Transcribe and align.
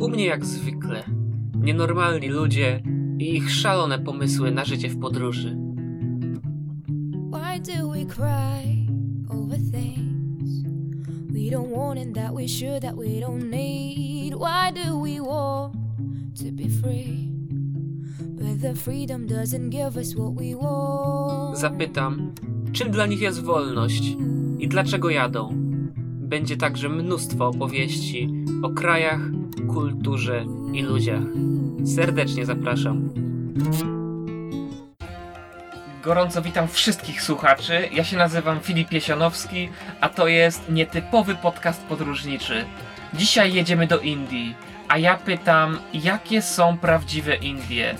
U 0.00 0.08
mnie 0.08 0.26
jak 0.26 0.46
zwykle. 0.46 1.04
Nienormalni 1.60 2.28
ludzie 2.28 2.82
i 3.18 3.36
ich 3.36 3.50
szalone 3.50 3.98
pomysły 3.98 4.50
na 4.50 4.64
życie 4.64 4.88
w 4.88 4.98
podróży. 5.00 5.56
Why 7.32 7.60
do 7.60 7.88
we 7.88 8.04
cry 8.04 8.86
over 9.28 9.58
things 9.58 10.64
we 11.32 11.50
don't 11.50 11.70
want 11.70 12.00
and 12.00 12.14
that 12.14 12.34
we 12.34 12.48
should, 12.48 12.82
that 12.82 12.96
we 12.96 13.06
don't 13.06 13.50
need? 13.50 14.34
Why 14.34 14.72
do 14.84 15.00
we 15.00 15.20
want 15.20 15.74
to 16.38 16.52
be 16.52 16.68
free? 16.68 17.30
But 18.20 18.60
the 18.60 18.74
freedom 18.74 19.26
doesn't 19.26 19.70
give 19.70 20.00
us 20.00 20.14
what 20.14 20.34
we 20.34 20.54
want. 20.54 21.19
Zapytam, 21.52 22.32
czym 22.72 22.90
dla 22.90 23.06
nich 23.06 23.20
jest 23.20 23.44
wolność 23.44 24.02
i 24.58 24.68
dlaczego 24.68 25.10
jadą? 25.10 25.48
Będzie 26.20 26.56
także 26.56 26.88
mnóstwo 26.88 27.48
opowieści 27.48 28.28
o 28.62 28.70
krajach, 28.70 29.20
kulturze 29.68 30.44
i 30.72 30.82
ludziach. 30.82 31.22
Serdecznie 31.96 32.46
zapraszam. 32.46 33.10
Gorąco 36.02 36.42
witam 36.42 36.68
wszystkich 36.68 37.22
słuchaczy. 37.22 37.88
Ja 37.92 38.04
się 38.04 38.16
nazywam 38.16 38.60
Filip 38.60 38.92
Jesionowski, 38.92 39.68
a 40.00 40.08
to 40.08 40.28
jest 40.28 40.70
nietypowy 40.70 41.34
podcast 41.34 41.82
podróżniczy. 41.84 42.64
Dzisiaj 43.14 43.54
jedziemy 43.54 43.86
do 43.86 43.98
Indii, 43.98 44.54
a 44.88 44.98
ja 44.98 45.16
pytam, 45.16 45.78
jakie 45.94 46.42
są 46.42 46.78
prawdziwe 46.78 47.36
Indie? 47.36 47.96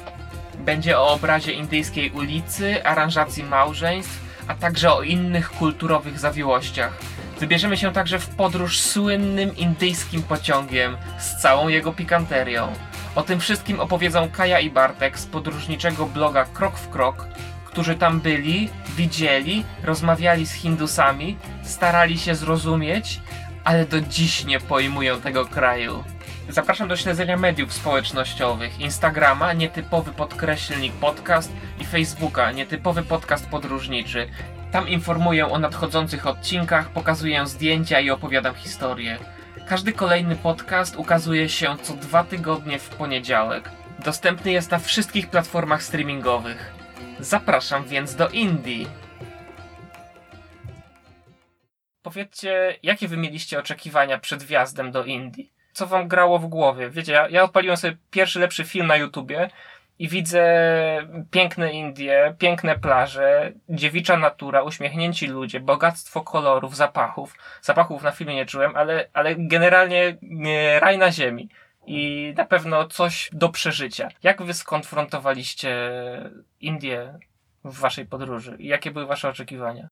Będzie 0.65 0.99
o 0.99 1.13
obrazie 1.13 1.53
indyjskiej 1.53 2.11
ulicy, 2.11 2.85
aranżacji 2.85 3.45
małżeństw, 3.45 4.21
a 4.49 4.55
także 4.55 4.93
o 4.93 5.03
innych 5.03 5.51
kulturowych 5.51 6.19
zawiłościach. 6.19 6.99
Wybierzemy 7.41 7.77
się 7.77 7.93
także 7.93 8.19
w 8.19 8.29
podróż 8.29 8.81
słynnym 8.81 9.57
indyjskim 9.57 10.23
pociągiem 10.23 10.97
z 11.19 11.43
całą 11.43 11.69
jego 11.69 11.93
pikanterią. 11.93 12.73
O 13.15 13.23
tym 13.23 13.41
wszystkim 13.41 13.81
opowiedzą 13.81 14.31
Kaja 14.31 14.61
i 14.61 14.71
Bartek 14.71 15.19
z 15.19 15.27
podróżniczego 15.27 16.07
bloga 16.07 16.45
Krok 16.45 16.79
w 16.79 16.89
Krok, 16.89 17.27
którzy 17.65 17.95
tam 17.95 18.21
byli, 18.21 18.69
widzieli, 18.97 19.65
rozmawiali 19.85 20.47
z 20.47 20.53
Hindusami, 20.53 21.37
starali 21.65 22.19
się 22.19 22.35
zrozumieć, 22.35 23.21
ale 23.65 23.87
do 23.87 24.01
dziś 24.01 24.45
nie 24.45 24.61
pojmują 24.61 25.21
tego 25.21 25.47
kraju. 25.47 26.05
Zapraszam 26.51 26.89
do 26.89 26.97
śledzenia 26.97 27.37
mediów 27.37 27.73
społecznościowych, 27.73 28.81
Instagrama, 28.81 29.53
nietypowy 29.53 30.13
podkreślnik 30.13 30.93
podcast 30.93 31.53
i 31.81 31.85
Facebooka, 31.85 32.53
nietypowy 32.53 33.03
podcast 33.03 33.49
podróżniczy. 33.49 34.29
Tam 34.73 34.89
informuję 34.89 35.47
o 35.47 35.59
nadchodzących 35.59 36.27
odcinkach, 36.27 36.91
pokazuję 36.93 37.47
zdjęcia 37.47 38.01
i 38.01 38.11
opowiadam 38.11 38.55
historię. 38.55 39.19
Każdy 39.69 39.93
kolejny 39.93 40.37
podcast 40.37 40.97
ukazuje 40.97 41.49
się 41.49 41.77
co 41.83 41.95
dwa 41.95 42.25
tygodnie 42.25 42.79
w 42.79 42.89
poniedziałek. 42.89 43.71
Dostępny 44.05 44.53
jest 44.53 44.71
na 44.71 44.79
wszystkich 44.79 45.31
platformach 45.31 45.83
streamingowych. 45.83 46.73
Zapraszam 47.21 47.85
więc 47.85 48.15
do 48.15 48.29
Indii. 48.29 48.87
Powiedzcie, 52.03 52.79
jakie 52.83 53.09
wy 53.09 53.17
mieliście 53.17 53.59
oczekiwania 53.59 54.19
przed 54.19 54.43
wjazdem 54.43 54.93
do 54.93 55.05
Indii? 55.05 55.60
Co 55.73 55.87
wam 55.87 56.09
grało 56.09 56.39
w 56.39 56.47
głowie? 56.47 56.91
Wiecie, 56.91 57.13
ja, 57.13 57.29
ja 57.29 57.43
odpaliłem 57.43 57.77
sobie 57.77 57.97
pierwszy 58.11 58.41
lepszy 58.41 58.65
film 58.65 58.87
na 58.87 58.97
YouTubie 58.97 59.51
i 59.99 60.09
widzę 60.09 60.43
piękne 61.31 61.73
Indie, 61.73 62.35
piękne 62.39 62.79
plaże, 62.79 63.53
dziewicza 63.69 64.17
natura, 64.17 64.63
uśmiechnięci 64.63 65.27
ludzie, 65.27 65.61
bogactwo 65.61 66.21
kolorów, 66.21 66.77
zapachów. 66.77 67.35
Zapachów 67.63 68.03
na 68.03 68.11
filmie 68.11 68.35
nie 68.35 68.47
czułem, 68.47 68.77
ale, 68.77 69.09
ale 69.13 69.35
generalnie 69.37 70.17
nie, 70.23 70.81
raj 70.81 70.99
na 70.99 71.13
ziemi. 71.13 71.49
I 71.87 72.33
na 72.37 72.45
pewno 72.45 72.85
coś 72.85 73.31
do 73.33 73.49
przeżycia. 73.49 74.09
Jak 74.23 74.43
wy 74.43 74.55
skonfrontowaliście 74.55 75.77
Indię 76.61 77.19
w 77.65 77.79
waszej 77.79 78.07
podróży? 78.07 78.57
I 78.59 78.67
jakie 78.67 78.91
były 78.91 79.07
wasze 79.07 79.29
oczekiwania? 79.29 79.89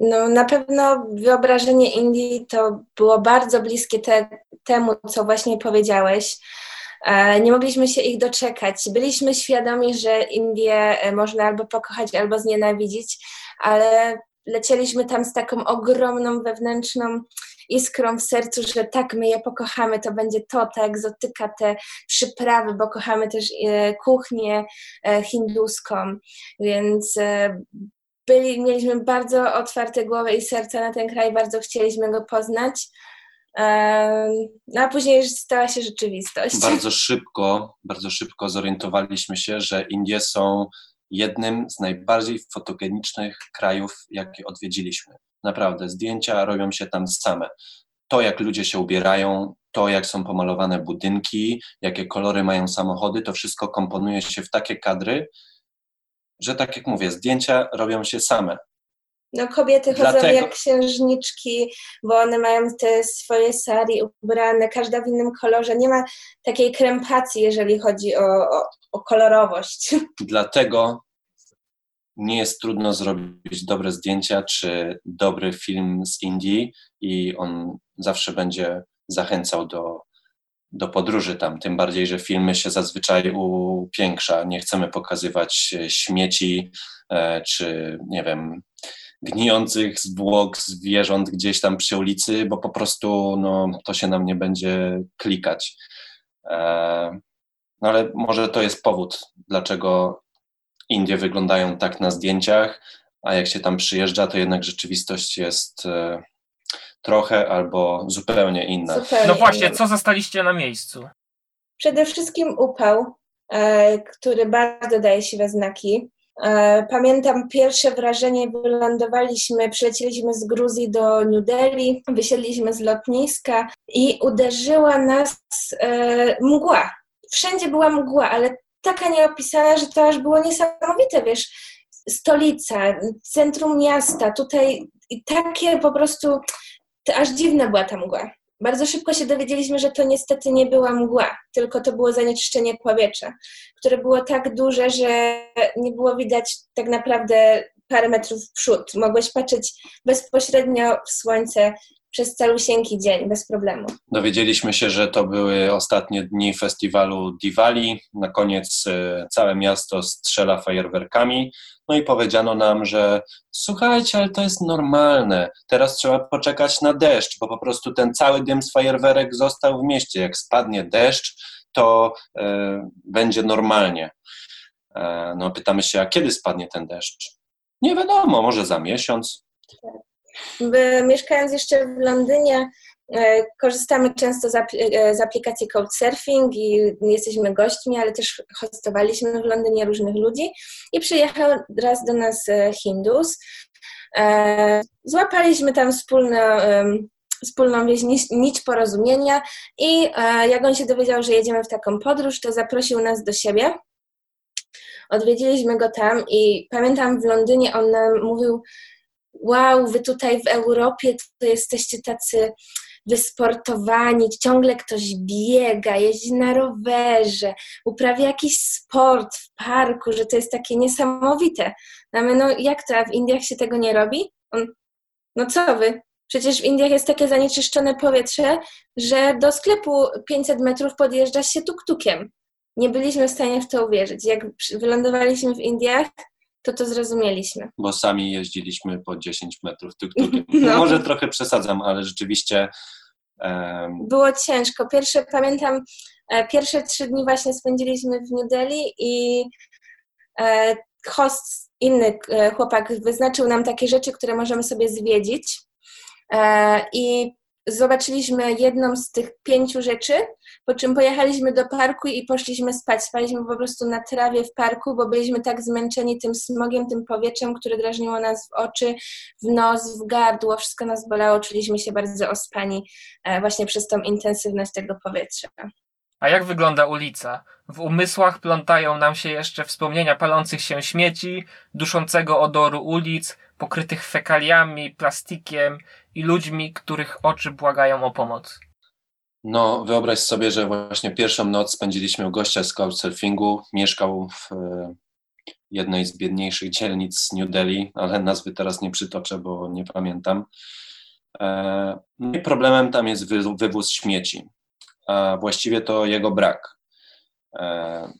No, 0.00 0.28
na 0.28 0.44
pewno 0.44 1.06
wyobrażenie 1.12 1.90
Indii 1.90 2.46
to 2.48 2.80
było 2.96 3.20
bardzo 3.20 3.62
bliskie 3.62 3.98
te, 3.98 4.28
temu, 4.64 4.92
co 5.08 5.24
właśnie 5.24 5.58
powiedziałeś. 5.58 6.36
E, 7.04 7.40
Nie 7.40 7.52
mogliśmy 7.52 7.88
się 7.88 8.00
ich 8.00 8.18
doczekać. 8.18 8.76
Byliśmy 8.92 9.34
świadomi, 9.34 9.94
że 9.94 10.22
Indię 10.22 11.00
e, 11.02 11.12
można 11.12 11.44
albo 11.44 11.66
pokochać, 11.66 12.14
albo 12.14 12.38
znienawidzić, 12.38 13.26
ale 13.60 14.18
lecieliśmy 14.46 15.04
tam 15.04 15.24
z 15.24 15.32
taką 15.32 15.64
ogromną 15.64 16.42
wewnętrzną 16.42 17.20
iskrą 17.68 18.18
w 18.18 18.22
sercu, 18.22 18.62
że 18.74 18.84
tak, 18.84 19.14
my 19.14 19.28
je 19.28 19.40
pokochamy, 19.40 20.00
to 20.00 20.12
będzie 20.12 20.40
to, 20.40 20.68
ta 20.74 20.82
egzotyka, 20.82 21.50
te 21.58 21.76
przyprawy, 22.08 22.74
bo 22.74 22.88
kochamy 22.88 23.28
też 23.28 23.44
e, 23.66 23.94
kuchnię 23.94 24.64
hinduską, 25.24 26.16
więc 26.60 27.18
byli, 28.26 28.60
mieliśmy 28.60 29.04
bardzo 29.04 29.54
otwarte 29.54 30.04
głowy 30.04 30.32
i 30.32 30.42
serca 30.42 30.80
na 30.80 30.92
ten 30.92 31.08
kraj, 31.08 31.32
bardzo 31.32 31.60
chcieliśmy 31.60 32.12
go 32.12 32.24
poznać. 32.24 32.88
No 34.68 34.80
a 34.80 34.88
później 34.88 35.28
stała 35.28 35.68
się 35.68 35.82
rzeczywistość. 35.82 36.60
Bardzo 36.60 36.90
szybko, 36.90 37.76
bardzo 37.84 38.10
szybko 38.10 38.48
zorientowaliśmy 38.48 39.36
się, 39.36 39.60
że 39.60 39.86
Indie 39.90 40.20
są 40.20 40.66
jednym 41.10 41.70
z 41.70 41.80
najbardziej 41.80 42.40
fotogenicznych 42.54 43.38
krajów, 43.58 43.96
jakie 44.10 44.44
odwiedziliśmy. 44.44 45.14
Naprawdę, 45.44 45.88
zdjęcia 45.88 46.44
robią 46.44 46.72
się 46.72 46.86
tam 46.86 47.08
same. 47.08 47.48
To, 48.08 48.20
jak 48.20 48.40
ludzie 48.40 48.64
się 48.64 48.78
ubierają, 48.78 49.54
to, 49.72 49.88
jak 49.88 50.06
są 50.06 50.24
pomalowane 50.24 50.78
budynki, 50.78 51.62
jakie 51.82 52.06
kolory 52.06 52.44
mają 52.44 52.68
samochody, 52.68 53.22
to 53.22 53.32
wszystko 53.32 53.68
komponuje 53.68 54.22
się 54.22 54.42
w 54.42 54.50
takie 54.50 54.76
kadry, 54.76 55.28
że 56.40 56.54
tak 56.54 56.76
jak 56.76 56.86
mówię, 56.86 57.10
zdjęcia 57.10 57.68
robią 57.72 58.04
się 58.04 58.20
same. 58.20 58.56
No 59.32 59.48
kobiety 59.48 59.90
chodzą 59.90 60.10
Dlatego- 60.10 60.34
jak 60.34 60.50
księżniczki, 60.50 61.72
bo 62.02 62.18
one 62.18 62.38
mają 62.38 62.68
te 62.80 63.04
swoje 63.04 63.52
sari 63.52 64.02
ubrane, 64.22 64.68
każda 64.68 65.00
w 65.00 65.06
innym 65.06 65.30
kolorze. 65.40 65.76
Nie 65.76 65.88
ma 65.88 66.04
takiej 66.42 66.72
krępacji, 66.72 67.42
jeżeli 67.42 67.78
chodzi 67.78 68.16
o, 68.16 68.26
o, 68.50 68.62
o 68.92 69.00
kolorowość. 69.00 69.94
Dlatego 70.20 71.00
nie 72.16 72.38
jest 72.38 72.60
trudno 72.60 72.92
zrobić 72.92 73.64
dobre 73.64 73.92
zdjęcia 73.92 74.42
czy 74.42 74.98
dobry 75.04 75.52
film 75.52 76.06
z 76.06 76.22
Indii 76.22 76.72
i 77.00 77.36
on 77.36 77.76
zawsze 77.98 78.32
będzie 78.32 78.82
zachęcał 79.08 79.66
do, 79.66 80.00
do 80.74 80.88
podróży 80.88 81.36
tam. 81.36 81.58
Tym 81.58 81.76
bardziej, 81.76 82.06
że 82.06 82.18
filmy 82.18 82.54
się 82.54 82.70
zazwyczaj 82.70 83.30
upiększa. 83.30 84.44
Nie 84.44 84.60
chcemy 84.60 84.88
pokazywać 84.88 85.74
e, 85.80 85.90
śmieci 85.90 86.70
e, 87.10 87.42
czy 87.42 87.98
nie 88.08 88.22
wiem, 88.24 88.62
gnijących 89.22 90.00
zwłok 90.00 90.58
zwierząt 90.58 91.30
gdzieś 91.30 91.60
tam 91.60 91.76
przy 91.76 91.96
ulicy, 91.96 92.44
bo 92.44 92.58
po 92.58 92.70
prostu 92.70 93.36
no, 93.36 93.68
to 93.84 93.94
się 93.94 94.06
nam 94.06 94.24
nie 94.24 94.34
będzie 94.34 95.02
klikać. 95.16 95.76
E, 96.50 97.20
no 97.82 97.88
ale 97.88 98.10
może 98.14 98.48
to 98.48 98.62
jest 98.62 98.82
powód, 98.82 99.20
dlaczego 99.48 100.20
Indie 100.88 101.16
wyglądają 101.16 101.78
tak 101.78 102.00
na 102.00 102.10
zdjęciach, 102.10 102.82
a 103.22 103.34
jak 103.34 103.46
się 103.46 103.60
tam 103.60 103.76
przyjeżdża, 103.76 104.26
to 104.26 104.38
jednak 104.38 104.64
rzeczywistość 104.64 105.38
jest 105.38 105.86
trochę 107.04 107.48
albo 107.48 108.04
zupełnie 108.08 108.64
inna. 108.66 108.94
Zupełnie 109.00 109.26
No 109.26 109.34
właśnie, 109.34 109.66
inne. 109.66 109.76
co 109.76 109.86
zastaliście 109.86 110.42
na 110.42 110.52
miejscu? 110.52 111.08
Przede 111.78 112.04
wszystkim 112.04 112.58
upał, 112.58 113.04
e, 113.52 113.98
który 113.98 114.46
bardzo 114.46 115.00
daje 115.00 115.22
się 115.22 115.36
we 115.36 115.48
znaki. 115.48 116.10
E, 116.42 116.86
Pamiętam 116.90 117.48
pierwsze 117.48 117.90
wrażenie, 117.90 118.48
wylądowaliśmy, 118.50 119.70
przylecieliśmy 119.70 120.34
z 120.34 120.46
Gruzji 120.46 120.90
do 120.90 121.24
New 121.24 121.44
Delhi, 121.44 122.02
wysiedliśmy 122.08 122.72
z 122.72 122.80
lotniska 122.80 123.68
i 123.88 124.18
uderzyła 124.22 124.98
nas 124.98 125.36
e, 125.80 126.36
mgła. 126.40 126.90
Wszędzie 127.30 127.68
była 127.68 127.90
mgła, 127.90 128.30
ale 128.30 128.56
taka 128.82 129.08
nieopisana, 129.08 129.76
że 129.76 129.86
to 129.86 130.08
aż 130.08 130.18
było 130.18 130.38
niesamowite, 130.40 131.22
wiesz, 131.24 131.74
stolica, 132.08 132.76
centrum 133.22 133.78
miasta, 133.78 134.32
tutaj 134.32 134.88
takie 135.24 135.78
po 135.78 135.92
prostu, 135.92 136.38
to 137.04 137.14
aż 137.14 137.30
dziwna 137.30 137.68
była 137.68 137.84
ta 137.84 137.96
mgła. 137.96 138.30
Bardzo 138.60 138.86
szybko 138.86 139.14
się 139.14 139.26
dowiedzieliśmy, 139.26 139.78
że 139.78 139.90
to 139.90 140.04
niestety 140.04 140.52
nie 140.52 140.66
była 140.66 140.92
mgła, 140.92 141.36
tylko 141.52 141.80
to 141.80 141.92
było 141.92 142.12
zanieczyszczenie 142.12 142.74
powietrza, 142.82 143.32
które 143.76 143.98
było 143.98 144.20
tak 144.20 144.54
duże, 144.54 144.90
że 144.90 145.40
nie 145.76 145.92
było 145.92 146.16
widać 146.16 146.56
tak 146.74 146.88
naprawdę 146.88 147.64
parę 147.88 148.08
metrów 148.08 148.44
w 148.44 148.52
przód. 148.52 148.94
Mogłeś 148.94 149.32
patrzeć 149.32 149.82
bezpośrednio 150.04 150.96
w 151.06 151.10
słońce 151.10 151.74
przez 152.14 152.36
calusieńki 152.36 152.98
dzień, 152.98 153.28
bez 153.28 153.46
problemu. 153.46 153.86
Dowiedzieliśmy 154.12 154.72
się, 154.72 154.90
że 154.90 155.08
to 155.08 155.24
były 155.24 155.72
ostatnie 155.72 156.22
dni 156.22 156.54
festiwalu 156.54 157.36
Diwali. 157.42 158.00
Na 158.12 158.28
koniec 158.28 158.84
e, 158.86 159.26
całe 159.30 159.54
miasto 159.54 160.02
strzela 160.02 160.60
fajerwerkami. 160.60 161.52
No 161.88 161.96
i 161.96 162.02
powiedziano 162.02 162.54
nam, 162.54 162.84
że 162.84 163.22
słuchajcie, 163.50 164.18
ale 164.18 164.28
to 164.28 164.42
jest 164.42 164.60
normalne. 164.60 165.50
Teraz 165.66 165.96
trzeba 165.96 166.18
poczekać 166.18 166.80
na 166.80 166.94
deszcz, 166.94 167.38
bo 167.40 167.48
po 167.48 167.58
prostu 167.58 167.92
ten 167.92 168.14
cały 168.14 168.44
dym 168.44 168.62
z 168.62 168.72
fajerwerek 168.72 169.34
został 169.34 169.80
w 169.80 169.84
mieście. 169.84 170.20
Jak 170.20 170.36
spadnie 170.36 170.84
deszcz, 170.84 171.36
to 171.72 172.14
e, 172.38 172.90
będzie 173.04 173.42
normalnie. 173.42 174.10
E, 174.96 175.34
no 175.38 175.50
pytamy 175.50 175.82
się, 175.82 176.00
a 176.00 176.06
kiedy 176.06 176.30
spadnie 176.30 176.68
ten 176.68 176.86
deszcz? 176.86 177.30
Nie 177.82 177.96
wiadomo, 177.96 178.42
może 178.42 178.66
za 178.66 178.78
miesiąc. 178.78 179.44
Mieszkając 181.04 181.52
jeszcze 181.52 181.86
w 181.86 181.98
Londynie, 181.98 182.70
e, 183.14 183.44
korzystamy 183.60 184.14
często 184.14 184.50
z, 184.50 184.54
e, 184.54 185.14
z 185.14 185.20
aplikacji 185.20 185.68
Couchsurfing 185.68 186.54
i 186.56 186.92
jesteśmy 187.00 187.54
gośćmi, 187.54 187.98
ale 187.98 188.12
też 188.12 188.42
hostowaliśmy 188.60 189.42
w 189.42 189.44
Londynie 189.44 189.84
różnych 189.84 190.14
ludzi 190.14 190.50
i 190.92 191.00
przyjechał 191.00 191.50
raz 191.82 192.04
do 192.04 192.12
nas 192.12 192.48
e, 192.48 192.72
Hindus. 192.72 193.38
Złapaliśmy 195.04 195.72
tam 195.72 195.92
wspólną, 195.92 196.38
wspólną 197.44 197.86
nić 198.30 198.60
porozumienia 198.60 199.42
i 199.78 200.02
jak 200.48 200.64
on 200.64 200.74
się 200.74 200.86
dowiedział, 200.86 201.22
że 201.22 201.32
jedziemy 201.32 201.64
w 201.64 201.68
taką 201.68 201.98
podróż, 201.98 202.40
to 202.40 202.52
zaprosił 202.52 203.00
nas 203.00 203.24
do 203.24 203.32
siebie. 203.32 203.74
Odwiedziliśmy 205.10 205.78
go 205.78 205.90
tam 205.90 206.24
i 206.28 206.68
pamiętam 206.70 207.20
w 207.20 207.24
Londynie 207.24 207.72
on 207.74 207.90
nam 207.90 208.22
mówił, 208.22 208.62
wow, 209.40 209.86
wy 209.86 210.00
tutaj 210.00 210.42
w 210.42 210.48
Europie 210.48 211.16
to 211.38 211.46
jesteście 211.46 211.98
tacy 212.02 212.52
wysportowani, 213.06 214.28
ciągle 214.42 214.76
ktoś 214.76 215.02
biega, 215.16 215.96
jeździ 215.96 216.34
na 216.34 216.54
rowerze, 216.54 217.54
uprawia 217.84 218.26
jakiś 218.26 218.58
sport 218.58 219.36
w 219.36 219.54
parku, 219.64 220.12
że 220.12 220.26
to 220.26 220.36
jest 220.36 220.52
takie 220.52 220.76
niesamowite. 220.76 221.72
No 222.12 222.22
my, 222.22 222.34
no 222.34 222.50
jak 222.58 222.86
to, 222.86 222.96
a 222.96 223.04
w 223.04 223.12
Indiach 223.12 223.42
się 223.42 223.56
tego 223.56 223.76
nie 223.76 223.92
robi? 223.92 224.32
On, 224.50 224.66
no 225.36 225.46
co 225.46 225.76
wy? 225.76 226.00
Przecież 226.28 226.60
w 226.60 226.64
Indiach 226.64 226.90
jest 226.90 227.06
takie 227.06 227.28
zanieczyszczone 227.28 227.94
powietrze, 227.94 228.58
że 228.96 229.36
do 229.40 229.52
sklepu 229.52 230.06
500 230.28 230.60
metrów 230.60 230.92
podjeżdża 230.98 231.42
się 231.42 231.62
tuktukiem. 231.62 232.30
Nie 232.76 232.88
byliśmy 232.88 233.28
w 233.28 233.30
stanie 233.30 233.60
w 233.60 233.68
to 233.68 233.86
uwierzyć. 233.86 234.24
Jak 234.24 234.46
wylądowaliśmy 234.72 235.54
w 235.54 235.60
Indiach, 235.60 236.06
to 236.64 236.72
to 236.72 236.86
zrozumieliśmy. 236.86 237.68
Bo 237.78 237.92
sami 237.92 238.32
jeździliśmy 238.32 239.02
po 239.06 239.16
10 239.16 239.58
metrów 239.62 239.92
tuk-tukiem. 240.02 240.44
No. 240.60 240.78
Może 240.78 241.00
trochę 241.00 241.28
przesadzam, 241.28 241.82
ale 241.82 242.02
rzeczywiście... 242.02 242.68
Um... 243.40 244.08
Było 244.08 244.32
ciężko. 244.32 244.88
Pierwsze, 244.88 245.26
pamiętam, 245.32 245.80
e, 246.30 246.48
pierwsze 246.48 246.82
trzy 246.82 247.08
dni 247.08 247.24
właśnie 247.24 247.54
spędziliśmy 247.54 248.18
w 248.18 248.30
New 248.30 248.50
Delhi 248.50 248.92
i 248.98 249.44
e, 250.40 250.76
host, 251.06 251.70
inny 251.80 252.18
e, 252.28 252.50
chłopak 252.50 252.92
wyznaczył 253.04 253.48
nam 253.48 253.64
takie 253.64 253.88
rzeczy, 253.88 254.12
które 254.12 254.34
możemy 254.34 254.62
sobie 254.62 254.88
zwiedzić. 254.88 255.60
I 256.92 257.32
zobaczyliśmy 257.66 258.52
jedną 258.52 258.96
z 258.96 259.10
tych 259.10 259.30
pięciu 259.42 259.82
rzeczy, 259.82 260.12
po 260.64 260.74
czym 260.74 260.94
pojechaliśmy 260.94 261.52
do 261.52 261.68
parku 261.68 262.08
i 262.08 262.24
poszliśmy 262.24 262.72
spać. 262.72 263.04
Spaliśmy 263.04 263.44
po 263.44 263.56
prostu 263.56 263.88
na 263.88 264.02
trawie 264.02 264.44
w 264.44 264.54
parku, 264.54 264.96
bo 264.96 265.08
byliśmy 265.08 265.40
tak 265.40 265.62
zmęczeni 265.62 266.18
tym 266.18 266.34
smogiem, 266.34 266.86
tym 266.88 267.04
powietrzem, 267.04 267.54
które 267.54 267.76
drażniło 267.76 268.20
nas 268.20 268.48
w 268.48 268.52
oczy, 268.52 268.94
w 269.42 269.46
nos, 269.54 270.02
w 270.02 270.06
gardło, 270.06 270.56
wszystko 270.56 270.86
nas 270.86 271.08
bolało, 271.08 271.40
czuliśmy 271.40 271.78
się 271.78 271.92
bardzo 271.92 272.30
ospani 272.30 272.90
e, 273.24 273.40
właśnie 273.40 273.66
przez 273.66 273.86
tą 273.86 274.00
intensywność 274.00 274.72
tego 274.72 274.96
powietrza. 275.04 275.48
A 276.20 276.28
jak 276.28 276.44
wygląda 276.44 276.86
ulica? 276.86 277.44
W 277.68 277.80
umysłach 277.80 278.38
plątają 278.38 278.98
nam 278.98 279.14
się 279.14 279.30
jeszcze 279.30 279.64
wspomnienia 279.64 280.16
palących 280.16 280.60
się 280.60 280.82
śmieci, 280.82 281.44
duszącego 281.74 282.40
odoru 282.40 282.80
ulic, 282.84 283.38
pokrytych 283.58 284.04
fekaliami, 284.04 284.90
plastikiem 284.90 285.78
i 286.14 286.22
ludźmi, 286.22 286.72
których 286.72 287.18
oczy 287.22 287.50
błagają 287.50 288.04
o 288.04 288.10
pomoc. 288.10 288.60
No, 289.44 289.84
wyobraź 289.84 290.18
sobie, 290.18 290.50
że 290.50 290.66
właśnie 290.66 291.10
pierwszą 291.10 291.44
noc 291.44 291.72
spędziliśmy 291.72 292.26
u 292.26 292.30
gościa 292.30 292.64
z 292.64 292.72
couchsurfingu. 292.72 293.62
Mieszkał 293.72 294.28
w 294.28 294.52
e, 294.52 294.94
jednej 295.70 296.06
z 296.06 296.16
biedniejszych 296.16 296.70
dzielnic 296.70 297.32
New 297.32 297.50
Delhi, 297.50 297.92
ale 297.94 298.20
nazwy 298.20 298.52
teraz 298.52 298.82
nie 298.82 298.90
przytoczę, 298.90 299.38
bo 299.38 299.68
nie 299.68 299.84
pamiętam. 299.84 300.44
E, 301.40 301.98
no 302.18 302.38
I 302.38 302.40
problemem 302.40 302.90
tam 302.90 303.08
jest 303.08 303.28
wywóz 303.58 303.90
śmieci, 303.90 304.48
a 305.06 305.36
właściwie 305.40 305.80
to 305.80 306.06
jego 306.06 306.30
brak. 306.30 306.76
E, 307.58 308.12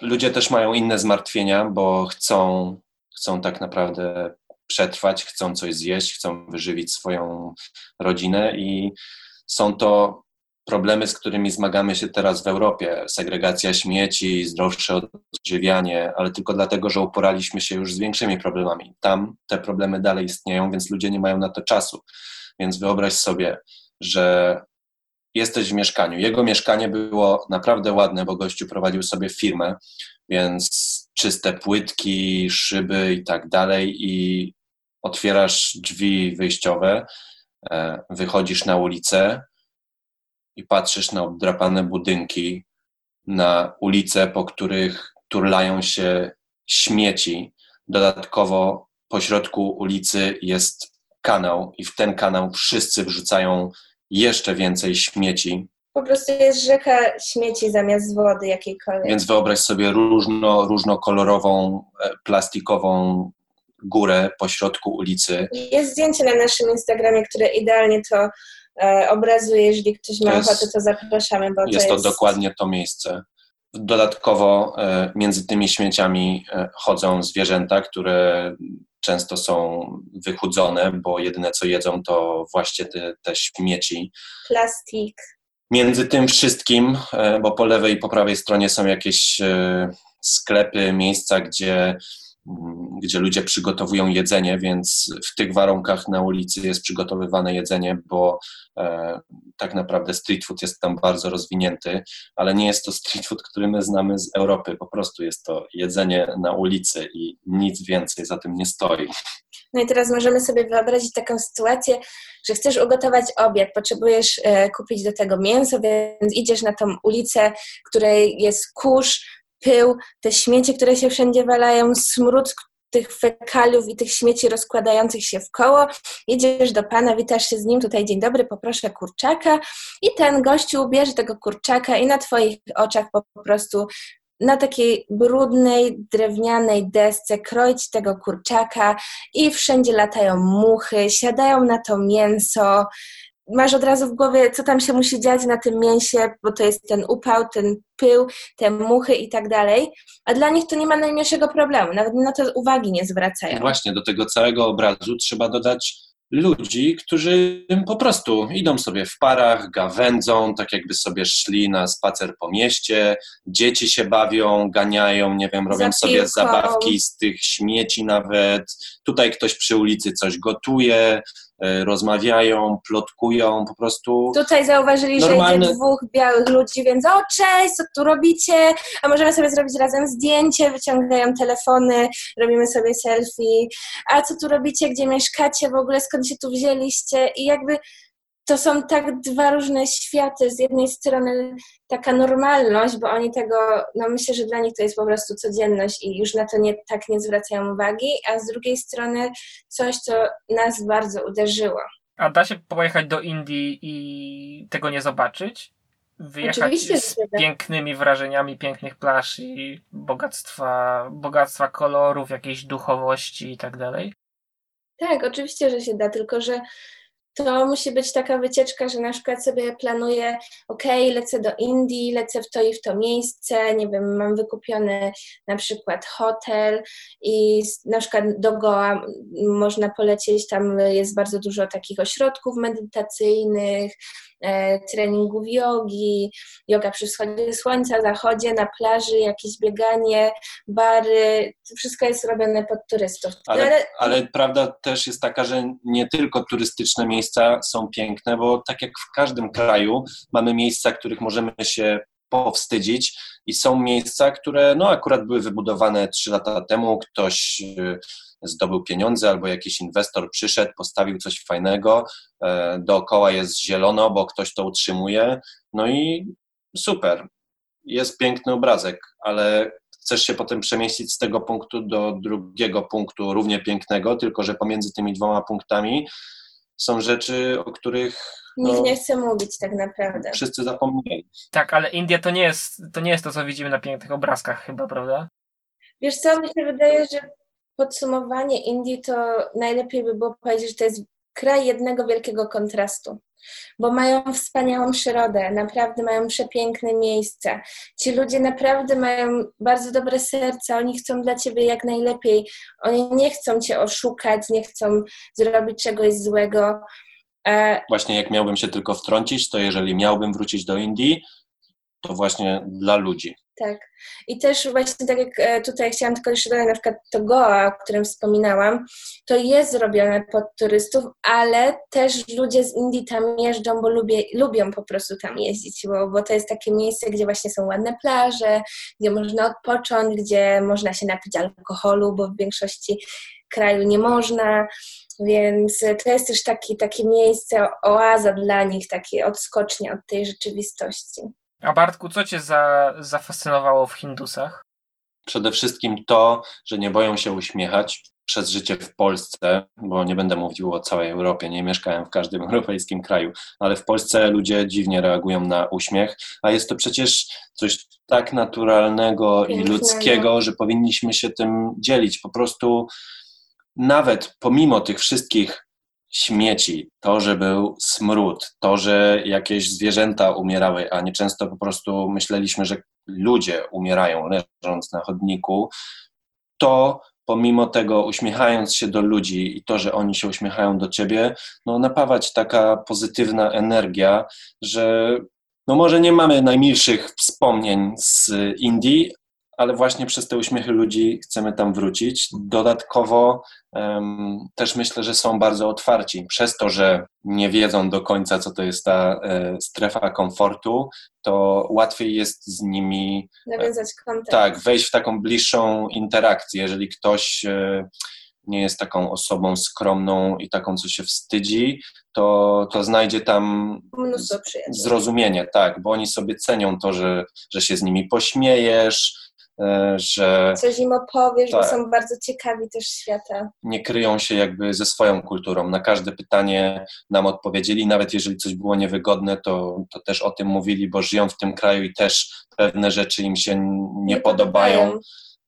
ludzie 0.00 0.30
też 0.30 0.50
mają 0.50 0.72
inne 0.72 0.98
zmartwienia, 0.98 1.64
bo 1.64 2.06
chcą, 2.06 2.80
chcą 3.16 3.40
tak 3.40 3.60
naprawdę 3.60 4.34
przetrwać, 4.68 5.24
chcą 5.24 5.54
coś 5.54 5.74
zjeść, 5.74 6.14
chcą 6.14 6.46
wyżywić 6.46 6.92
swoją 6.92 7.54
rodzinę 8.00 8.56
i 8.56 8.92
są 9.46 9.76
to 9.76 10.22
problemy, 10.68 11.06
z 11.06 11.18
którymi 11.18 11.50
zmagamy 11.50 11.96
się 11.96 12.08
teraz 12.08 12.42
w 12.42 12.46
Europie. 12.46 13.04
Segregacja 13.08 13.74
śmieci, 13.74 14.44
zdrowsze 14.44 15.00
odżywianie, 15.34 16.12
ale 16.16 16.30
tylko 16.30 16.54
dlatego, 16.54 16.90
że 16.90 17.00
uporaliśmy 17.00 17.60
się 17.60 17.74
już 17.74 17.94
z 17.94 17.98
większymi 17.98 18.38
problemami. 18.38 18.94
Tam 19.00 19.36
te 19.46 19.58
problemy 19.58 20.00
dalej 20.00 20.24
istnieją, 20.24 20.70
więc 20.70 20.90
ludzie 20.90 21.10
nie 21.10 21.20
mają 21.20 21.38
na 21.38 21.48
to 21.48 21.62
czasu. 21.62 22.00
Więc 22.60 22.78
wyobraź 22.78 23.12
sobie, 23.12 23.58
że 24.00 24.56
jesteś 25.34 25.70
w 25.70 25.74
mieszkaniu. 25.74 26.18
Jego 26.18 26.44
mieszkanie 26.44 26.88
było 26.88 27.46
naprawdę 27.50 27.92
ładne, 27.92 28.24
bo 28.24 28.36
gościu 28.36 28.66
prowadził 28.66 29.02
sobie 29.02 29.28
firmę, 29.28 29.74
więc 30.28 30.68
czyste 31.18 31.52
płytki, 31.52 32.50
szyby 32.50 33.14
i 33.14 33.24
tak 33.24 33.48
dalej 33.48 33.96
i 33.98 34.54
otwierasz 35.08 35.76
drzwi 35.76 36.36
wyjściowe, 36.36 37.06
e, 37.70 38.02
wychodzisz 38.10 38.64
na 38.64 38.76
ulicę 38.76 39.42
i 40.56 40.64
patrzysz 40.64 41.12
na 41.12 41.22
obdrapane 41.22 41.84
budynki, 41.84 42.64
na 43.26 43.72
ulice, 43.80 44.26
po 44.26 44.44
których 44.44 45.14
turlają 45.28 45.82
się 45.82 46.30
śmieci. 46.66 47.54
Dodatkowo 47.88 48.88
po 49.08 49.20
środku 49.20 49.70
ulicy 49.70 50.38
jest 50.42 50.94
kanał 51.20 51.72
i 51.78 51.84
w 51.84 51.94
ten 51.94 52.14
kanał 52.14 52.50
wszyscy 52.50 53.04
wrzucają 53.04 53.70
jeszcze 54.10 54.54
więcej 54.54 54.94
śmieci. 54.94 55.68
Po 55.92 56.02
prostu 56.02 56.32
jest 56.32 56.64
rzeka 56.64 57.18
śmieci 57.18 57.70
zamiast 57.70 58.14
wody 58.14 58.46
jakiejkolwiek. 58.46 59.06
Więc 59.06 59.26
wyobraź 59.26 59.58
sobie 59.58 59.90
różno, 59.90 60.64
różnokolorową, 60.64 61.84
e, 62.04 62.10
plastikową 62.24 63.30
górę 63.82 64.30
po 64.38 64.48
środku 64.48 64.90
ulicy. 64.90 65.48
Jest 65.52 65.92
zdjęcie 65.92 66.24
na 66.24 66.34
naszym 66.34 66.70
Instagramie, 66.70 67.22
które 67.22 67.46
idealnie 67.46 68.02
to 68.10 68.28
e, 68.82 69.10
obrazuje. 69.10 69.66
Jeżeli 69.66 69.98
ktoś 69.98 70.20
ma 70.20 70.34
ochotę, 70.34 70.66
to 70.74 70.80
zapraszamy. 70.80 71.54
Bo 71.54 71.62
jest 71.66 71.88
to, 71.88 71.94
jest 71.94 72.04
to 72.04 72.10
dokładnie 72.10 72.54
to 72.58 72.68
miejsce. 72.68 73.22
Dodatkowo 73.74 74.74
e, 74.78 75.12
między 75.14 75.46
tymi 75.46 75.68
śmieciami 75.68 76.46
e, 76.52 76.68
chodzą 76.74 77.22
zwierzęta, 77.22 77.80
które 77.80 78.52
często 79.00 79.36
są 79.36 79.82
wychudzone, 80.26 80.92
bo 80.92 81.18
jedyne 81.18 81.50
co 81.50 81.66
jedzą 81.66 82.02
to 82.02 82.44
właśnie 82.54 82.84
te, 82.84 83.14
te 83.22 83.36
śmieci. 83.36 84.12
Plastik. 84.48 85.16
Między 85.70 86.06
tym 86.06 86.28
wszystkim, 86.28 86.98
e, 87.12 87.40
bo 87.40 87.52
po 87.52 87.64
lewej 87.64 87.94
i 87.94 87.96
po 87.96 88.08
prawej 88.08 88.36
stronie 88.36 88.68
są 88.68 88.86
jakieś 88.86 89.40
e, 89.40 89.90
sklepy, 90.20 90.92
miejsca, 90.92 91.40
gdzie 91.40 91.98
gdzie 93.02 93.18
ludzie 93.18 93.42
przygotowują 93.42 94.08
jedzenie, 94.08 94.58
więc 94.58 95.10
w 95.32 95.34
tych 95.34 95.54
warunkach 95.54 96.08
na 96.08 96.22
ulicy 96.22 96.60
jest 96.60 96.82
przygotowywane 96.82 97.54
jedzenie, 97.54 97.98
bo 98.06 98.38
e, 98.78 99.20
tak 99.56 99.74
naprawdę 99.74 100.14
street 100.14 100.44
food 100.44 100.62
jest 100.62 100.80
tam 100.80 100.96
bardzo 101.02 101.30
rozwinięty, 101.30 102.02
ale 102.36 102.54
nie 102.54 102.66
jest 102.66 102.84
to 102.84 102.92
street 102.92 103.26
food, 103.26 103.42
który 103.42 103.68
my 103.68 103.82
znamy 103.82 104.18
z 104.18 104.30
Europy. 104.36 104.76
Po 104.76 104.86
prostu 104.86 105.24
jest 105.24 105.44
to 105.44 105.66
jedzenie 105.74 106.28
na 106.42 106.52
ulicy 106.52 107.08
i 107.14 107.38
nic 107.46 107.86
więcej 107.86 108.26
za 108.26 108.38
tym 108.38 108.54
nie 108.54 108.66
stoi. 108.66 109.08
No 109.72 109.82
i 109.82 109.86
teraz 109.86 110.10
możemy 110.10 110.40
sobie 110.40 110.64
wyobrazić 110.64 111.12
taką 111.12 111.38
sytuację, 111.38 112.00
że 112.48 112.54
chcesz 112.54 112.76
ugotować 112.76 113.24
obiad, 113.36 113.68
potrzebujesz 113.74 114.40
e, 114.44 114.70
kupić 114.70 115.02
do 115.02 115.12
tego 115.12 115.36
mięso, 115.36 115.80
więc 115.80 116.34
idziesz 116.34 116.62
na 116.62 116.72
tą 116.72 116.86
ulicę, 117.02 117.52
której 117.90 118.36
jest 118.38 118.72
kurz, 118.74 119.37
pył, 119.60 119.96
te 120.20 120.32
śmieci, 120.32 120.74
które 120.74 120.96
się 120.96 121.10
wszędzie 121.10 121.44
walają, 121.44 121.94
smród 121.94 122.54
tych 122.90 123.12
fekaliów 123.12 123.88
i 123.88 123.96
tych 123.96 124.12
śmieci 124.12 124.48
rozkładających 124.48 125.24
się 125.24 125.40
w 125.40 125.50
koło. 125.50 125.86
Idziesz 126.26 126.72
do 126.72 126.82
pana, 126.82 127.16
witasz 127.16 127.48
się 127.48 127.58
z 127.58 127.64
nim, 127.64 127.80
tutaj 127.80 128.04
dzień 128.04 128.20
dobry, 128.20 128.44
poproszę 128.44 128.90
kurczaka 128.90 129.58
i 130.02 130.08
ten 130.16 130.42
gościu 130.42 130.88
bierze 130.88 131.12
tego 131.12 131.36
kurczaka 131.36 131.96
i 131.96 132.06
na 132.06 132.18
twoich 132.18 132.58
oczach 132.74 133.06
po 133.12 133.42
prostu 133.44 133.86
na 134.40 134.56
takiej 134.56 135.06
brudnej, 135.10 135.96
drewnianej 136.12 136.90
desce 136.90 137.38
kroić 137.38 137.90
tego 137.90 138.16
kurczaka 138.24 138.96
i 139.34 139.50
wszędzie 139.50 139.92
latają 139.92 140.36
muchy, 140.36 141.10
siadają 141.10 141.64
na 141.64 141.78
to 141.86 141.98
mięso, 141.98 142.84
masz 143.54 143.74
od 143.74 143.84
razu 143.84 144.06
w 144.06 144.14
głowie, 144.14 144.50
co 144.50 144.62
tam 144.62 144.80
się 144.80 144.92
musi 144.92 145.20
dziać 145.20 145.46
na 145.46 145.56
tym 145.56 145.80
mięsie, 145.80 146.18
bo 146.42 146.52
to 146.52 146.64
jest 146.64 146.88
ten 146.88 147.04
upał, 147.08 147.44
ten 147.54 147.76
pył, 147.96 148.26
te 148.56 148.70
muchy 148.70 149.14
i 149.14 149.28
tak 149.28 149.48
dalej, 149.48 149.88
a 150.24 150.34
dla 150.34 150.50
nich 150.50 150.66
to 150.66 150.76
nie 150.76 150.86
ma 150.86 150.96
najmniejszego 150.96 151.48
problemu, 151.48 151.92
nawet 151.92 152.14
na 152.14 152.32
to 152.32 152.42
uwagi 152.54 152.92
nie 152.92 153.04
zwracają. 153.04 153.60
Właśnie, 153.60 153.92
do 153.92 154.02
tego 154.02 154.26
całego 154.26 154.66
obrazu 154.66 155.16
trzeba 155.16 155.48
dodać 155.48 156.08
ludzi, 156.30 156.96
którzy 156.96 157.66
po 157.86 157.96
prostu 157.96 158.48
idą 158.50 158.78
sobie 158.78 159.06
w 159.06 159.18
parach, 159.18 159.70
gawędzą, 159.70 160.54
tak 160.54 160.72
jakby 160.72 160.94
sobie 160.94 161.24
szli 161.24 161.70
na 161.70 161.86
spacer 161.86 162.34
po 162.40 162.50
mieście, 162.50 163.16
dzieci 163.46 163.88
się 163.88 164.04
bawią, 164.04 164.70
ganiają, 164.70 165.34
nie 165.34 165.48
wiem, 165.52 165.68
robią 165.68 165.86
Za 165.86 165.92
sobie 165.92 166.28
zabawki 166.28 167.00
z 167.00 167.16
tych 167.16 167.40
śmieci 167.40 168.04
nawet. 168.04 168.62
Tutaj 169.04 169.30
ktoś 169.30 169.54
przy 169.54 169.76
ulicy 169.76 170.12
coś 170.12 170.38
gotuje, 170.38 171.22
rozmawiają, 171.84 172.78
plotkują, 172.88 173.64
po 173.68 173.74
prostu 173.74 174.32
Tutaj 174.34 174.66
zauważyli, 174.66 175.20
że 175.20 175.28
Normalne- 175.28 175.64
idzie 175.66 175.74
dwóch 175.74 176.04
białych 176.14 176.48
ludzi, 176.48 176.84
więc 176.84 177.06
o 177.06 177.22
cześć, 177.36 177.74
co 177.74 177.84
tu 177.96 178.04
robicie? 178.04 178.74
A 179.02 179.08
możemy 179.08 179.32
sobie 179.32 179.50
zrobić 179.50 179.78
razem 179.80 180.06
zdjęcie, 180.08 180.70
wyciągają 180.70 181.34
telefony, 181.34 182.08
robimy 182.40 182.66
sobie 182.66 182.94
selfie. 182.94 183.68
A 184.12 184.22
co 184.22 184.34
tu 184.42 184.48
robicie, 184.48 184.88
gdzie 184.88 185.06
mieszkacie 185.06 185.68
w 185.68 185.74
ogóle, 185.74 186.00
skąd 186.00 186.28
się 186.28 186.34
tu 186.42 186.50
wzięliście? 186.50 187.30
I 187.36 187.44
jakby 187.44 187.78
to 188.48 188.58
są 188.58 188.82
tak 188.82 189.20
dwa 189.20 189.50
różne 189.50 189.86
światy. 189.86 190.50
Z 190.50 190.58
jednej 190.58 190.88
strony 190.88 191.56
taka 191.86 192.12
normalność, 192.12 192.96
bo 192.96 193.10
oni 193.10 193.32
tego, 193.32 193.56
no 193.94 194.08
myślę, 194.08 194.34
że 194.34 194.44
dla 194.44 194.58
nich 194.58 194.74
to 194.76 194.82
jest 194.82 194.96
po 194.96 195.06
prostu 195.06 195.34
codzienność 195.34 196.04
i 196.04 196.18
już 196.18 196.34
na 196.34 196.46
to 196.46 196.58
nie, 196.58 196.74
tak 196.88 197.08
nie 197.08 197.20
zwracają 197.20 197.72
uwagi, 197.72 198.10
a 198.28 198.38
z 198.38 198.46
drugiej 198.46 198.76
strony 198.76 199.30
coś, 199.68 199.96
co 199.96 200.12
nas 200.48 200.86
bardzo 200.86 201.26
uderzyło. 201.26 201.80
A 202.16 202.30
da 202.30 202.44
się 202.44 202.56
pojechać 202.68 203.06
do 203.06 203.20
Indii 203.20 203.78
i 203.82 204.68
tego 204.70 204.90
nie 204.90 205.02
zobaczyć? 205.02 205.74
Wyjechać 206.18 206.58
Oczywiście, 206.58 207.00
z 207.00 207.16
da. 207.16 207.38
pięknymi 207.38 207.94
wrażeniami 207.94 208.58
pięknych 208.58 208.96
plaż 208.96 209.38
i 209.38 209.80
bogactwa, 209.92 211.08
bogactwa 211.12 211.68
kolorów, 211.68 212.30
jakiejś 212.30 212.64
duchowości 212.64 213.52
i 213.52 213.56
tak 213.56 213.76
dalej? 213.76 214.14
Tak, 214.96 215.24
oczywiście, 215.24 215.70
że 215.70 215.80
się 215.80 215.94
da, 215.94 216.08
tylko 216.08 216.40
że 216.40 216.60
to 217.44 217.66
musi 217.66 217.92
być 217.92 218.12
taka 218.12 218.38
wycieczka, 218.38 218.88
że 218.88 219.00
na 219.00 219.12
przykład 219.12 219.44
sobie 219.44 219.76
planuję, 219.76 220.38
ok, 220.68 220.82
lecę 221.12 221.40
do 221.40 221.50
Indii, 221.58 222.12
lecę 222.12 222.42
w 222.42 222.50
to 222.50 222.62
i 222.62 222.74
w 222.74 222.80
to 222.80 222.96
miejsce, 222.96 223.74
nie 223.74 223.88
wiem, 223.88 224.16
mam 224.16 224.36
wykupiony 224.36 225.12
na 225.46 225.56
przykład 225.56 226.06
hotel 226.06 226.82
i 227.22 227.62
na 227.84 227.98
przykład 227.98 228.24
do 228.38 228.58
Goa 228.58 229.02
można 229.48 229.88
polecieć, 229.96 230.46
tam 230.48 230.78
jest 230.78 231.14
bardzo 231.14 231.38
dużo 231.38 231.66
takich 231.66 232.00
ośrodków 232.00 232.56
medytacyjnych, 232.56 233.92
treningów 234.92 235.42
jogi, 235.46 236.30
yoga 236.68 236.90
przy 236.90 237.06
wschodzie 237.06 237.54
słońca, 237.54 238.00
zachodzie, 238.02 238.54
na 238.54 238.68
plaży, 238.78 239.18
jakieś 239.18 239.58
bieganie, 239.62 240.30
bary, 240.68 241.52
to 241.68 241.74
wszystko 241.76 242.06
jest 242.06 242.24
robione 242.24 242.64
pod 242.64 242.78
turystów. 242.90 243.32
Ale, 243.46 243.86
ale 243.98 244.26
prawda 244.32 244.72
też 244.82 245.06
jest 245.06 245.22
taka, 245.22 245.44
że 245.44 245.74
nie 245.84 246.08
tylko 246.08 246.44
turystyczne 246.50 247.06
miejsca 247.06 247.60
są 247.62 247.88
piękne, 247.88 248.36
bo 248.36 248.62
tak 248.66 248.82
jak 248.82 248.90
w 248.90 249.14
każdym 249.14 249.50
kraju 249.50 250.04
mamy 250.32 250.54
miejsca, 250.54 250.92
których 250.92 251.20
możemy 251.20 251.52
się 251.62 252.00
powstydzić. 252.28 253.18
I 253.46 253.54
są 253.54 253.80
miejsca, 253.80 254.30
które 254.30 254.74
no 254.74 254.88
akurat 254.88 255.26
były 255.26 255.40
wybudowane 255.40 256.08
trzy 256.08 256.30
lata 256.30 256.60
temu, 256.60 256.98
ktoś 256.98 257.62
y, 257.78 257.98
zdobył 258.42 258.82
pieniądze 258.82 259.30
albo 259.30 259.46
jakiś 259.46 259.80
inwestor 259.80 260.30
przyszedł, 260.30 260.72
postawił 260.76 261.18
coś 261.18 261.44
fajnego, 261.44 262.04
e, 262.44 262.78
dookoła 262.78 263.30
jest 263.30 263.62
zielono, 263.62 264.10
bo 264.10 264.26
ktoś 264.26 264.54
to 264.54 264.64
utrzymuje, 264.64 265.40
no 265.72 265.86
i 265.86 266.26
super, 266.76 267.28
jest 267.84 268.18
piękny 268.18 268.52
obrazek, 268.52 269.00
ale 269.24 269.72
chcesz 270.02 270.22
się 270.22 270.34
potem 270.34 270.60
przemieścić 270.60 271.12
z 271.12 271.18
tego 271.18 271.40
punktu 271.40 271.82
do 271.82 272.14
drugiego 272.22 272.82
punktu, 272.82 273.34
równie 273.34 273.62
pięknego, 273.62 274.16
tylko 274.16 274.42
że 274.42 274.54
pomiędzy 274.54 274.92
tymi 274.92 275.12
dwoma 275.12 275.42
punktami 275.42 276.08
są 276.76 277.00
rzeczy, 277.00 277.64
o 277.64 277.72
których 277.72 278.20
Nikt 278.58 278.78
no, 278.78 278.84
nie 278.84 278.96
chce 278.96 279.16
mówić 279.16 279.58
tak 279.58 279.72
naprawdę. 279.72 280.30
wszyscy 280.30 280.64
zapomnieli. 280.64 281.28
Tak, 281.50 281.74
ale 281.74 281.90
India 281.90 282.18
to 282.18 282.30
nie 282.30 282.42
jest 282.42 282.82
to, 282.92 283.00
nie 283.00 283.10
jest 283.10 283.24
to 283.24 283.32
co 283.32 283.44
widzimy 283.44 283.70
na 283.70 283.78
pięknych 283.78 284.12
obrazkach 284.12 284.64
chyba, 284.64 284.86
prawda? 284.86 285.28
Wiesz 286.00 286.16
co, 286.16 286.40
mi 286.40 286.48
się 286.48 286.64
wydaje, 286.64 287.06
że 287.12 287.30
podsumowanie 287.76 288.64
Indii 288.64 289.00
to 289.00 289.14
najlepiej 289.54 290.04
by 290.04 290.14
było 290.14 290.34
powiedzieć, 290.40 290.68
że 290.68 290.74
to 290.74 290.84
jest 290.84 291.02
kraj 291.32 291.66
jednego 291.66 292.06
wielkiego 292.06 292.48
kontrastu, 292.48 293.18
bo 293.78 293.92
mają 293.92 294.32
wspaniałą 294.32 294.92
przyrodę, 294.92 295.50
naprawdę 295.50 296.02
mają 296.02 296.26
przepiękne 296.26 296.94
miejsca. 296.94 297.60
Ci 298.00 298.12
ludzie 298.12 298.40
naprawdę 298.40 298.96
mają 298.96 299.44
bardzo 299.60 299.92
dobre 299.92 300.18
serca, 300.18 300.78
oni 300.78 300.98
chcą 300.98 301.22
dla 301.22 301.34
ciebie 301.34 301.64
jak 301.64 301.84
najlepiej. 301.84 302.50
Oni 302.82 303.08
nie 303.12 303.30
chcą 303.30 303.60
cię 303.60 303.80
oszukać, 303.80 304.48
nie 304.50 304.62
chcą 304.62 305.02
zrobić 305.34 305.82
czegoś 305.82 306.14
złego. 306.14 306.80
E, 307.48 307.80
Właśnie 307.88 308.16
jak 308.16 308.30
miałbym 308.30 308.56
się 308.56 308.68
tylko 308.68 308.94
wtrącić, 308.94 309.50
to 309.50 309.58
jeżeli 309.58 309.94
miałbym 309.94 310.32
wrócić 310.32 310.64
do 310.64 310.76
Indii, 310.76 311.22
to 312.02 312.14
właśnie 312.14 312.66
dla 312.66 312.96
ludzi. 312.96 313.34
Tak. 313.58 313.78
I 314.28 314.38
też 314.38 314.68
właśnie 314.70 315.06
tak 315.06 315.18
jak 315.18 315.38
e, 315.38 315.60
tutaj 315.60 315.90
chciałam 315.90 316.14
tylko 316.14 316.30
jeszcze 316.30 316.50
dodać, 316.50 316.66
na 316.66 316.72
przykład 316.72 316.94
to 317.12 317.24
Goa, 317.24 317.66
o 317.66 317.82
którym 317.84 318.04
wspominałam, 318.04 318.86
to 319.26 319.36
jest 319.36 319.72
zrobione 319.72 320.24
pod 320.32 320.44
turystów, 320.58 321.04
ale 321.22 321.78
też 321.90 322.28
ludzie 322.36 322.64
z 322.64 322.76
Indii 322.76 323.04
tam 323.04 323.38
jeżdżą, 323.38 323.80
bo 323.82 323.88
lubię, 323.88 324.22
lubią 324.34 324.70
po 324.70 324.82
prostu 324.82 325.16
tam 325.22 325.38
jeździć, 325.38 325.86
bo, 325.86 326.08
bo 326.08 326.22
to 326.22 326.32
jest 326.32 326.48
takie 326.48 326.72
miejsce, 326.72 327.10
gdzie 327.10 327.24
właśnie 327.24 327.50
są 327.50 327.66
ładne 327.66 327.96
plaże, 328.02 328.62
gdzie 329.00 329.10
można 329.10 329.46
odpocząć, 329.46 330.22
gdzie 330.22 330.60
można 330.60 330.92
się 330.92 331.06
napić 331.06 331.36
alkoholu, 331.36 332.14
bo 332.14 332.28
w 332.28 332.36
większości 332.36 332.98
kraju 333.48 333.88
nie 333.88 333.98
można. 333.98 334.66
Więc 335.20 335.78
to 336.04 336.10
jest 336.10 336.26
też 336.26 336.42
taki, 336.42 336.76
takie 336.76 337.04
miejsce, 337.04 337.68
oaza 337.82 338.32
dla 338.32 338.64
nich, 338.64 338.88
takie 338.88 339.26
odskocznie 339.26 339.92
od 339.92 340.00
tej 340.06 340.26
rzeczywistości. 340.26 341.22
A 341.62 341.72
Bartku, 341.72 342.08
co 342.08 342.24
cię 342.24 342.40
za, 342.40 342.94
zafascynowało 342.98 343.86
w 343.86 343.92
Hindusach? 343.92 344.64
Przede 345.26 345.52
wszystkim 345.52 346.04
to, 346.06 346.42
że 346.66 346.78
nie 346.78 346.90
boją 346.90 347.16
się 347.16 347.32
uśmiechać 347.32 348.02
przez 348.28 348.48
życie 348.50 348.76
w 348.76 348.94
Polsce, 348.94 349.62
bo 349.76 350.04
nie 350.04 350.16
będę 350.16 350.36
mówił 350.36 350.72
o 350.72 350.80
całej 350.80 351.10
Europie, 351.10 351.48
nie 351.48 351.62
mieszkałem 351.62 352.06
w 352.06 352.10
każdym 352.10 352.42
europejskim 352.48 353.02
kraju, 353.02 353.32
ale 353.60 353.76
w 353.76 353.84
Polsce 353.84 354.30
ludzie 354.30 354.66
dziwnie 354.66 355.00
reagują 355.00 355.40
na 355.40 355.66
uśmiech, 355.66 356.16
a 356.42 356.50
jest 356.50 356.68
to 356.68 356.76
przecież 356.76 357.26
coś 357.54 357.86
tak 358.06 358.32
naturalnego 358.32 359.46
i 359.46 359.48
Pięknego. 359.48 359.72
ludzkiego, 359.72 360.40
że 360.40 360.52
powinniśmy 360.52 361.12
się 361.12 361.30
tym 361.30 361.74
dzielić. 361.78 362.18
Po 362.18 362.28
prostu 362.28 362.86
nawet 363.78 364.36
pomimo 364.40 364.80
tych 364.80 364.98
wszystkich 364.98 365.66
śmieci, 366.10 366.90
to, 367.00 367.20
że 367.20 367.36
był 367.36 367.76
smród, 367.80 368.54
to, 368.60 368.76
że 368.76 369.22
jakieś 369.24 369.70
zwierzęta 369.70 370.30
umierały, 370.30 370.92
a 370.92 371.00
nieczęsto 371.00 371.46
po 371.46 371.56
prostu 371.56 372.10
myśleliśmy, 372.10 372.64
że 372.64 372.82
ludzie 373.06 373.64
umierają 373.72 374.28
leżąc 374.28 374.92
na 374.92 375.00
chodniku, 375.00 375.68
to 376.58 377.00
pomimo 377.24 377.66
tego 377.66 378.04
uśmiechając 378.04 378.74
się 378.74 378.88
do 378.88 379.00
ludzi 379.00 379.56
i 379.58 379.64
to, 379.64 379.78
że 379.78 379.92
oni 379.92 380.14
się 380.14 380.28
uśmiechają 380.28 380.78
do 380.78 380.88
ciebie, 380.88 381.34
no 381.66 381.78
napawać 381.78 382.32
taka 382.32 382.76
pozytywna 382.76 383.50
energia, 383.50 384.24
że 384.62 385.16
no 385.66 385.74
może 385.74 386.00
nie 386.00 386.12
mamy 386.12 386.42
najmilszych 386.42 387.14
wspomnień 387.18 387.94
z 387.98 388.30
Indii, 388.58 389.12
ale 389.58 389.74
właśnie 389.74 390.06
przez 390.06 390.28
te 390.28 390.36
uśmiechy 390.36 390.72
ludzi 390.72 391.20
chcemy 391.24 391.52
tam 391.52 391.74
wrócić. 391.74 392.28
Dodatkowo 392.40 393.42
em, 393.72 394.38
też 394.54 394.76
myślę, 394.76 395.02
że 395.02 395.14
są 395.14 395.38
bardzo 395.38 395.68
otwarci. 395.68 396.26
Przez 396.28 396.56
to, 396.56 396.68
że 396.68 397.06
nie 397.24 397.50
wiedzą 397.50 397.90
do 397.90 398.00
końca, 398.00 398.38
co 398.38 398.50
to 398.50 398.62
jest 398.62 398.84
ta 398.84 399.20
e, 399.22 399.56
strefa 399.60 400.10
komfortu, 400.10 400.88
to 401.22 401.66
łatwiej 401.70 402.14
jest 402.14 402.46
z 402.46 402.62
nimi 402.62 403.28
Nawiązać 403.46 403.88
kontakt. 404.04 404.30
tak, 404.30 404.58
wejść 404.58 404.86
w 404.86 404.90
taką 404.90 405.22
bliższą 405.22 405.88
interakcję. 405.88 406.62
Jeżeli 406.62 406.88
ktoś 406.88 407.44
e, 407.44 407.88
nie 408.46 408.62
jest 408.62 408.78
taką 408.78 409.10
osobą 409.10 409.56
skromną 409.56 410.36
i 410.36 410.48
taką, 410.48 410.76
co 410.76 410.88
się 410.88 411.02
wstydzi, 411.02 411.82
to, 412.12 412.68
to 412.72 412.84
znajdzie 412.84 413.20
tam 413.20 413.76
zrozumienie, 414.70 415.46
tak, 415.52 415.82
bo 415.82 415.90
oni 415.90 416.06
sobie 416.06 416.34
cenią 416.34 416.78
to, 416.78 416.92
że, 416.92 417.24
że 417.52 417.60
się 417.60 417.76
z 417.76 417.82
nimi 417.82 418.08
pośmiejesz, 418.08 419.14
e, 419.14 419.27
że 419.96 420.54
Coś 420.56 420.78
im 420.78 420.92
opowiesz, 420.92 421.50
bo 421.52 421.60
Tak. 421.60 421.70
są 421.70 421.90
bardzo 421.90 422.14
ciekawi 422.22 422.68
też 422.70 422.84
świata. 422.86 423.50
nie 423.62 423.82
kryją 423.82 424.18
się 424.18 424.34
jakby 424.34 424.74
ze 424.74 424.84
swoją 424.84 425.22
kulturą. 425.22 425.68
Na 425.70 425.80
każde 425.80 426.12
pytanie 426.12 426.86
nam 427.10 427.26
odpowiedzieli, 427.26 427.86
nawet 427.86 428.14
jeżeli 428.14 428.36
coś 428.36 428.54
było 428.54 428.74
niewygodne, 428.74 429.36
to, 429.36 429.84
to 429.92 430.00
też 430.00 430.22
o 430.22 430.30
tym 430.30 430.46
mówili, 430.48 430.88
bo 430.90 431.02
żyją 431.02 431.28
w 431.28 431.36
tym 431.36 431.54
kraju 431.54 431.82
i 431.82 431.92
też 431.94 432.34
pewne 432.56 432.90
rzeczy 432.90 433.22
im 433.22 433.36
się 433.36 433.56
nie, 433.58 434.14
Nie 434.14 434.20
podobają, 434.20 434.76
podobają. 434.78 435.00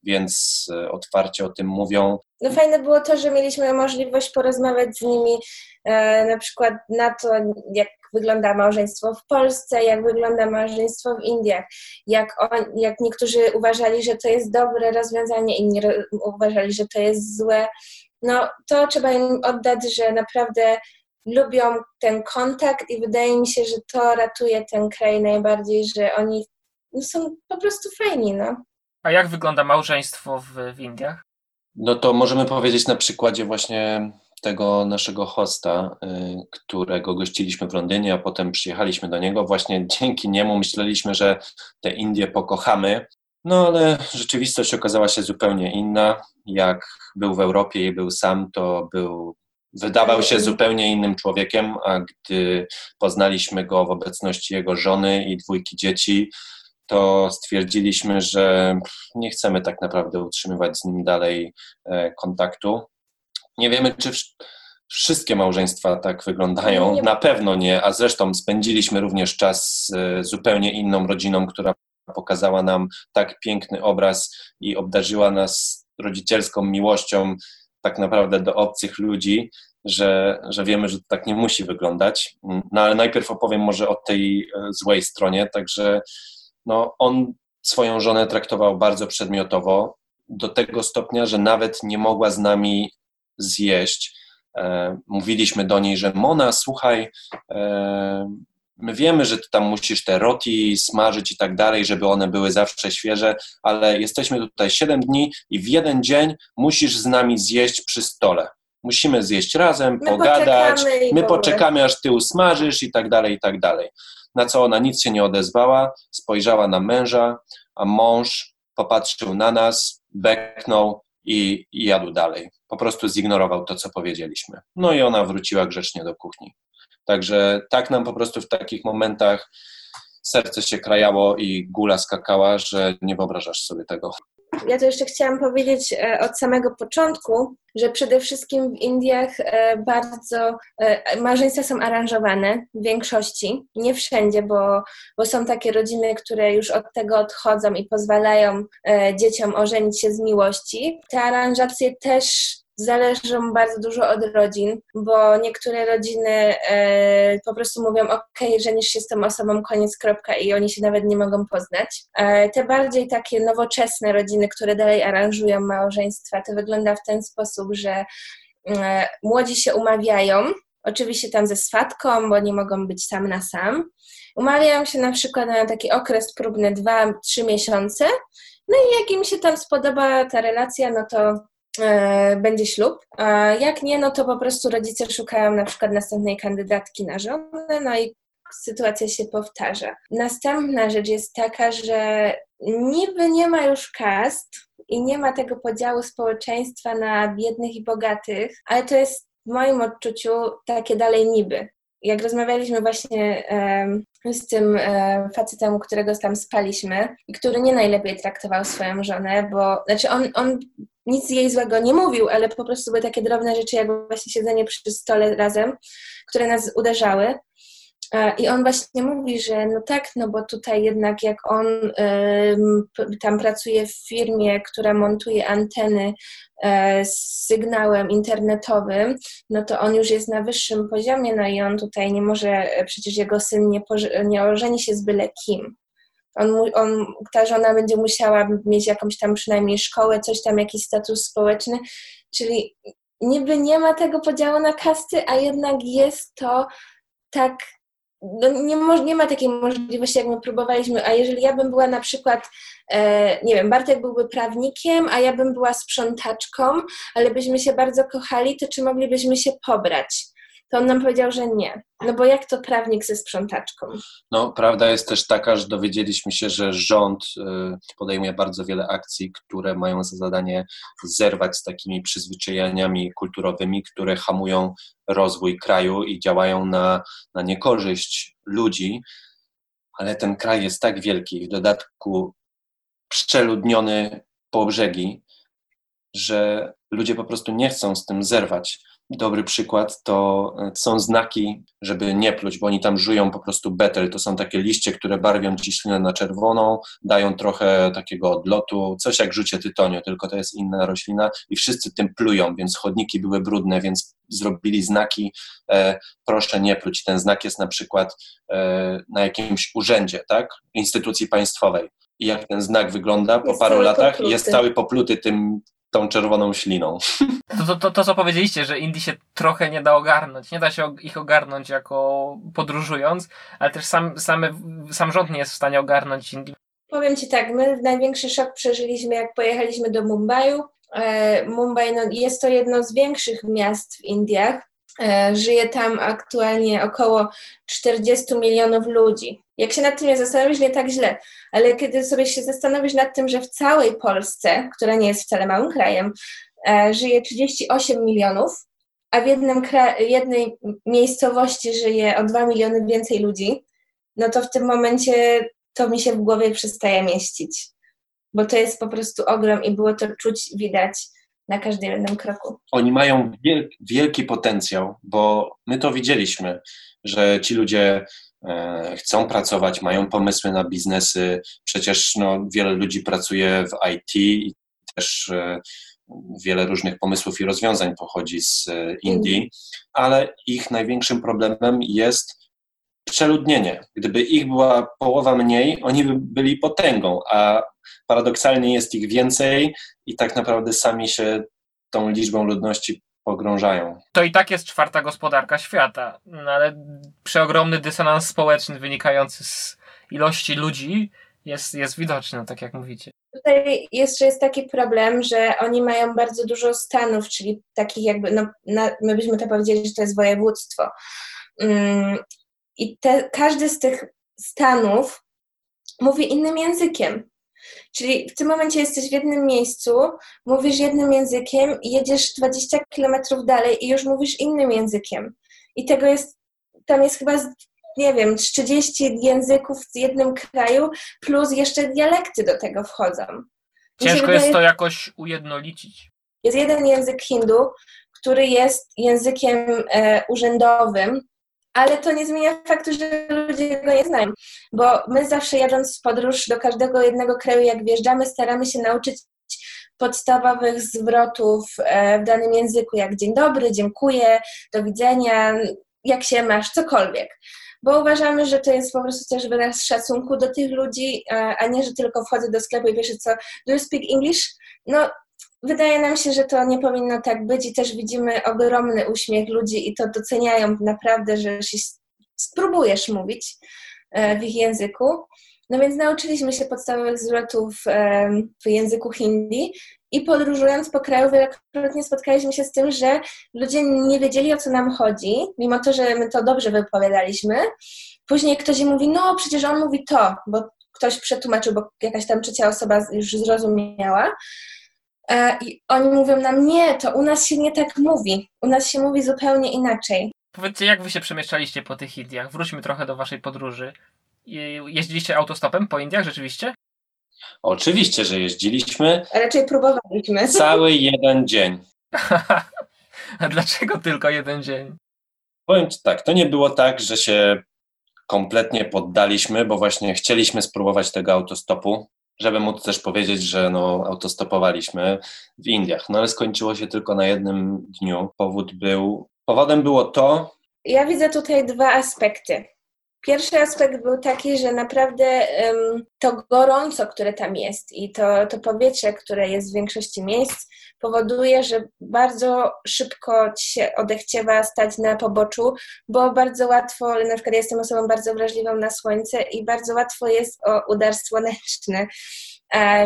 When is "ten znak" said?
307.04-307.44, 312.48-312.92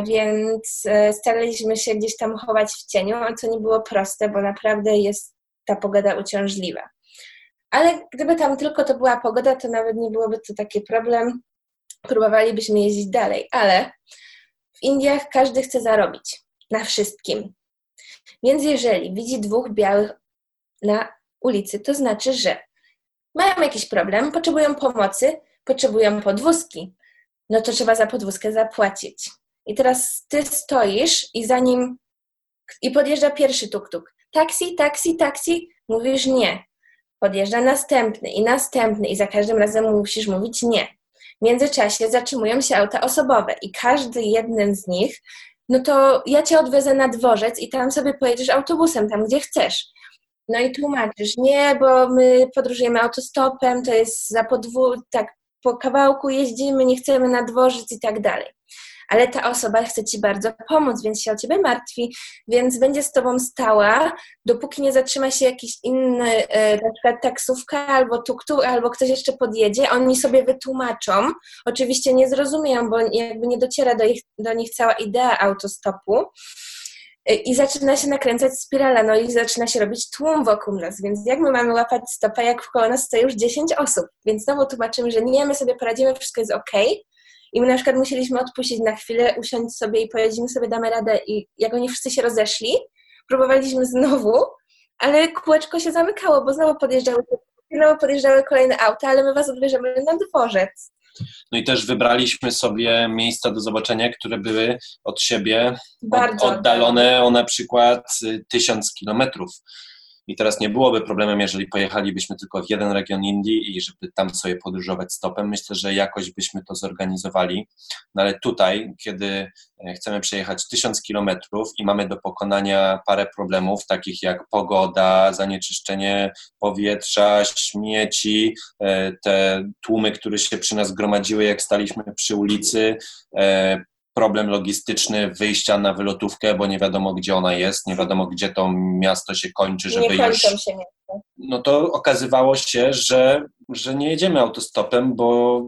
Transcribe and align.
Więc 0.07 0.83
e, 0.87 1.13
staraliśmy 1.13 1.77
się 1.77 1.95
gdzieś 1.95 2.17
tam 2.17 2.37
chować 2.37 2.73
w 2.73 2.87
cieniu, 2.87 3.17
co 3.39 3.47
nie 3.47 3.61
było 3.61 3.81
proste, 3.81 4.29
bo 4.29 4.43
naprawdę 4.43 4.97
jest 4.97 5.35
ta 5.67 5.77
pogoda 5.77 6.15
uciążliwa. 6.15 6.89
Ale 7.71 7.99
gdyby 8.13 8.37
tam 8.37 8.57
tylko 8.57 8.85
to 8.85 8.95
była 8.95 9.21
pogoda, 9.21 9.57
to 9.57 9.69
nawet 9.69 9.97
nie 9.97 10.11
byłoby 10.11 10.41
to 10.49 10.55
taki 10.57 10.81
problem. 10.81 11.41
Próbowalibyśmy 12.03 12.81
jeździć 12.81 13.07
dalej, 13.07 13.49
ale 13.51 13.93
w 14.73 14.83
Indiach 14.83 15.29
każdy 15.33 15.63
chce 15.63 15.81
zarobić 15.81 16.45
na 16.71 16.85
wszystkim. 16.85 17.55
Więc 18.43 18.65
jeżeli 18.65 19.15
widzi 19.15 19.41
dwóch 19.41 19.71
białych 19.71 20.13
na 20.83 21.09
ulicy, 21.41 21.81
to 21.81 21.95
znaczy, 21.95 22.33
że 22.33 22.57
mają 23.35 23.61
jakiś 23.61 23.87
problem, 23.87 24.33
potrzebują 24.33 24.75
pomocy, 24.75 25.41
potrzebują 25.65 26.21
podwózki. 26.23 26.95
No 27.51 27.61
to 27.61 27.73
trzeba 27.73 27.95
za 27.95 28.07
podwózkę 28.07 28.53
zapłacić. 28.53 29.31
I 29.67 29.75
teraz 29.75 30.27
ty 30.29 30.43
stoisz 30.43 31.35
i 31.35 31.47
zanim 31.47 31.99
i 32.83 32.91
podjeżdża 32.91 33.31
pierwszy 33.31 33.69
tuk-tuk. 33.69 34.03
Taksi, 34.33 34.75
taksi, 34.75 35.17
taksi. 35.17 35.69
Mówisz 35.89 36.27
nie. 36.27 36.65
Podjeżdża 37.19 37.61
następny 37.61 38.31
i 38.31 38.43
następny 38.43 39.09
i 39.09 39.17
za 39.17 39.27
każdym 39.27 39.59
razem 39.59 39.97
musisz 39.97 40.27
mówić 40.27 40.63
nie. 40.63 40.87
W 41.41 41.45
międzyczasie 41.45 42.11
zatrzymują 42.11 42.61
się 42.61 42.77
auta 42.77 43.01
osobowe 43.01 43.55
i 43.63 43.73
każdy 43.73 44.23
jeden 44.23 44.75
z 44.75 44.87
nich, 44.87 45.23
no 45.69 45.81
to 45.81 46.23
ja 46.27 46.43
cię 46.43 46.59
odwiozę 46.59 46.95
na 46.95 47.09
dworzec 47.09 47.59
i 47.59 47.69
tam 47.69 47.91
sobie 47.91 48.15
pojedziesz 48.15 48.51
autobusem, 48.51 49.09
tam 49.09 49.25
gdzie 49.25 49.41
chcesz. 49.41 49.85
No 50.49 50.61
i 50.61 50.73
tłumaczysz, 50.73 51.37
nie, 51.37 51.77
bo 51.81 52.09
my 52.09 52.47
podróżujemy 52.55 53.01
autostopem, 53.01 53.83
to 53.83 53.95
jest 53.95 54.29
za 54.31 54.45
podwór, 54.45 54.99
tak 55.11 55.27
po 55.63 55.77
kawałku 55.77 56.29
jeździmy, 56.29 56.85
nie 56.85 56.97
chcemy 56.97 57.29
na 57.29 57.43
dworzec 57.43 57.93
i 57.93 58.01
tak 58.01 58.21
dalej 58.21 58.49
ale 59.09 59.29
ta 59.29 59.51
osoba 59.51 59.83
chce 59.83 60.05
ci 60.05 60.21
bardzo 60.21 60.51
pomóc, 60.69 61.03
więc 61.03 61.23
się 61.23 61.33
o 61.33 61.37
ciebie 61.37 61.59
martwi, 61.59 62.15
więc 62.49 62.79
będzie 62.79 63.03
z 63.03 63.13
tobą 63.13 63.39
stała, 63.39 64.13
dopóki 64.45 64.83
nie 64.83 64.93
zatrzyma 64.93 65.31
się 65.31 65.45
jakiś 65.45 65.79
inny, 65.83 66.49
e, 66.49 66.77
na 66.77 66.93
przykład 66.93 67.23
taksówka 67.23 67.87
albo 67.87 68.23
tuk-tuk, 68.23 68.65
albo 68.65 68.91
ktoś 68.91 69.09
jeszcze 69.09 69.33
podjedzie, 69.33 69.91
oni 69.91 70.17
sobie 70.17 70.45
wytłumaczą. 70.45 71.33
Oczywiście 71.67 72.15
nie 72.15 72.29
zrozumieją, 72.29 72.91
bo 72.91 72.99
jakby 73.01 73.47
nie 73.47 73.59
dociera 73.59 73.95
do, 73.95 74.05
ich, 74.05 74.23
do 74.39 74.53
nich 74.53 74.71
cała 74.71 74.93
idea 74.93 75.39
autostopu. 75.39 76.25
E, 77.27 77.35
I 77.35 77.55
zaczyna 77.55 77.97
się 77.97 78.09
nakręcać 78.09 78.61
spirala, 78.61 79.03
no 79.03 79.17
i 79.17 79.33
zaczyna 79.33 79.67
się 79.67 79.81
robić 79.81 80.11
tłum 80.11 80.45
wokół 80.45 80.75
nas, 80.75 81.03
więc 81.03 81.27
jak 81.27 81.41
my 81.41 81.51
mamy 81.51 81.73
łapać 81.73 82.03
stopę, 82.11 82.45
jak 82.45 82.63
wkoło 82.63 82.89
nas 82.89 83.05
stoi 83.05 83.23
już 83.23 83.35
10 83.35 83.73
osób? 83.73 84.05
Więc 84.27 84.45
znowu 84.45 84.67
tłumaczymy, 84.67 85.11
że 85.11 85.23
nie, 85.23 85.47
my 85.47 85.55
sobie 85.55 85.75
poradzimy, 85.75 86.15
wszystko 86.15 86.41
jest 86.41 86.53
ok, 86.53 86.71
i 87.55 87.61
my 87.61 87.67
na 87.67 87.75
przykład 87.75 87.97
musieliśmy 87.97 88.41
odpuścić 88.41 88.81
na 88.81 88.97
chwilę, 88.97 89.35
usiąść 89.39 89.77
sobie 89.77 90.01
i 90.01 90.09
powiedzieć, 90.09 90.41
my 90.41 90.49
sobie 90.49 90.69
damy 90.69 90.91
radę. 90.91 91.21
I 91.27 91.47
jak 91.59 91.75
oni 91.75 91.89
wszyscy 91.89 92.11
się 92.11 92.23
rozeszli, 92.23 92.77
próbowaliśmy 93.29 93.87
znowu, 93.87 94.33
ale 94.99 95.29
kółeczko 95.29 95.81
się 95.81 95.93
zamykało, 95.93 96.45
bo 96.45 96.53
znowu 96.53 96.79
podjeżdżały, 96.79 97.23
znowu 97.71 97.99
podjeżdżały 97.99 98.43
kolejne 98.43 98.79
auta, 98.79 99.09
ale 99.09 99.25
my 99.25 99.35
was 99.35 99.49
odbierzemy 99.49 99.95
na 100.07 100.13
dworzec. 100.29 100.93
No 101.53 101.59
i 101.59 101.65
też 101.65 101.87
wybraliśmy 101.87 102.53
sobie 102.53 103.09
miejsca 103.09 103.51
do 103.51 103.61
zobaczenia, 103.61 104.13
które 104.13 104.39
były 104.39 104.79
od 105.05 105.21
siebie 105.21 105.77
od, 106.13 106.43
oddalone 106.43 107.23
o 107.23 107.31
na 107.31 107.45
przykład 107.45 108.19
tysiąc 108.49 108.95
kilometrów. 108.95 109.51
I 110.27 110.37
teraz 110.37 110.61
nie 110.61 110.69
byłoby 110.69 111.01
problemem, 111.01 111.41
jeżeli 111.41 111.67
pojechalibyśmy 111.67 112.37
tylko 112.37 112.63
w 112.63 112.71
jeden 112.71 112.93
region 112.93 113.25
Indii 113.25 113.77
i 113.77 113.81
żeby 113.81 114.13
tam 114.15 114.35
sobie 114.35 114.57
podróżować 114.57 115.13
stopem. 115.13 115.49
Myślę, 115.49 115.77
że 115.77 115.95
jakoś 115.95 116.33
byśmy 116.33 116.65
to 116.65 116.75
zorganizowali. 116.75 117.69
No 118.15 118.23
ale 118.23 118.39
tutaj, 118.39 118.95
kiedy 118.99 119.27
e, 119.87 119.95
chcemy 119.95 120.21
przejechać 120.21 120.69
tysiąc 120.69 121.03
kilometrów 121.03 121.69
i 121.79 121.85
mamy 121.85 122.09
do 122.09 122.17
pokonania 122.17 123.01
parę 123.07 123.27
problemów, 123.37 123.87
takich 123.87 124.23
jak 124.23 124.49
pogoda, 124.51 125.33
zanieczyszczenie 125.33 126.33
powietrza, 126.59 127.45
śmieci, 127.45 128.55
e, 128.81 129.13
te 129.25 129.65
tłumy, 129.81 130.13
które 130.13 130.39
się 130.39 130.59
przy 130.59 130.77
nas 130.77 130.93
gromadziły, 130.93 131.45
jak 131.45 131.63
staliśmy 131.63 132.05
przy 132.17 132.37
ulicy, 132.37 132.97
e, 133.37 133.85
problem 134.15 134.49
logistyczny 134.49 135.31
wyjścia 135.31 135.79
na 135.79 135.95
wylotówkę, 135.95 136.55
bo 136.55 136.67
nie 136.67 136.79
wiadomo, 136.79 137.15
gdzie 137.15 137.37
ona 137.37 137.55
jest, 137.55 137.87
nie 137.87 137.97
wiadomo, 137.97 138.27
gdzie 138.27 138.49
to 138.49 138.73
miasto 138.75 139.35
się 139.35 139.53
kończy, 139.53 139.91
żeby 139.91 140.19
nie 140.19 140.27
już... 140.27 140.39
się 140.39 140.51
miasto. 140.51 141.21
No 141.39 141.63
to 141.63 141.93
okazywało 141.93 142.55
się, 142.57 142.93
że, 142.93 143.43
że 143.69 143.95
nie 143.95 144.11
jedziemy 144.11 144.41
autostopem, 144.41 145.17
bo 145.17 145.61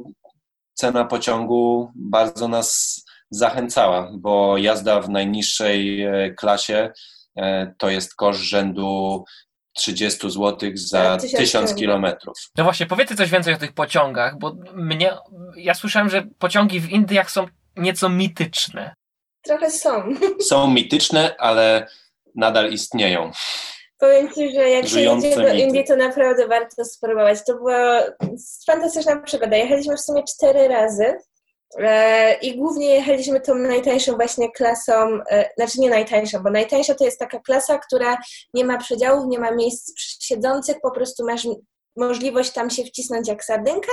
cena 0.74 1.04
pociągu 1.04 1.90
bardzo 1.94 2.48
nas 2.48 3.00
zachęcała, 3.30 4.12
bo 4.18 4.58
jazda 4.58 5.00
w 5.00 5.10
najniższej 5.10 6.02
e, 6.02 6.34
klasie 6.34 6.92
e, 7.36 7.74
to 7.78 7.90
jest 7.90 8.14
koszt 8.14 8.40
rzędu 8.40 9.24
30 9.76 10.30
zł 10.30 10.70
za 10.74 11.16
1000 11.36 11.74
kilometrów. 11.74 12.36
No 12.58 12.64
właśnie, 12.64 12.86
powiedzcie 12.86 13.16
coś 13.16 13.30
więcej 13.30 13.54
o 13.54 13.58
tych 13.58 13.72
pociągach, 13.72 14.38
bo 14.38 14.56
mnie, 14.74 15.12
ja 15.56 15.74
słyszałem, 15.74 16.08
że 16.08 16.22
pociągi 16.38 16.80
w 16.80 16.90
Indiach 16.90 17.30
są 17.30 17.46
nieco 17.76 18.08
mityczne. 18.08 18.94
Trochę 19.42 19.70
są. 19.70 20.02
Są 20.48 20.70
mityczne, 20.70 21.36
ale 21.38 21.88
nadal 22.34 22.72
istnieją. 22.72 23.30
Powiem 23.98 24.32
Ci, 24.32 24.50
że 24.54 24.70
jak 24.70 24.88
się 24.88 25.00
jedzie 25.00 25.36
do 25.36 25.54
Indii, 25.54 25.84
to 25.84 25.96
naprawdę 25.96 26.48
warto 26.48 26.84
spróbować. 26.84 27.38
To 27.46 27.54
była 27.54 28.02
fantastyczna 28.66 29.20
przygoda. 29.20 29.56
Jechaliśmy 29.56 29.96
w 29.96 30.00
sumie 30.00 30.24
cztery 30.24 30.68
razy 30.68 31.14
e, 31.78 32.34
i 32.34 32.56
głównie 32.56 32.86
jechaliśmy 32.94 33.40
tą 33.40 33.54
najtańszą 33.54 34.14
właśnie 34.14 34.52
klasą, 34.52 34.92
e, 35.30 35.50
znaczy 35.56 35.80
nie 35.80 35.90
najtańszą, 35.90 36.42
bo 36.42 36.50
najtańsza 36.50 36.94
to 36.94 37.04
jest 37.04 37.18
taka 37.18 37.40
klasa, 37.40 37.78
która 37.78 38.18
nie 38.54 38.64
ma 38.64 38.78
przedziałów, 38.78 39.26
nie 39.26 39.38
ma 39.38 39.50
miejsc 39.50 39.92
siedzących, 40.20 40.76
po 40.82 40.90
prostu 40.90 41.26
masz 41.26 41.46
możliwość 41.96 42.52
tam 42.52 42.70
się 42.70 42.84
wcisnąć 42.84 43.28
jak 43.28 43.44
sardynka 43.44 43.92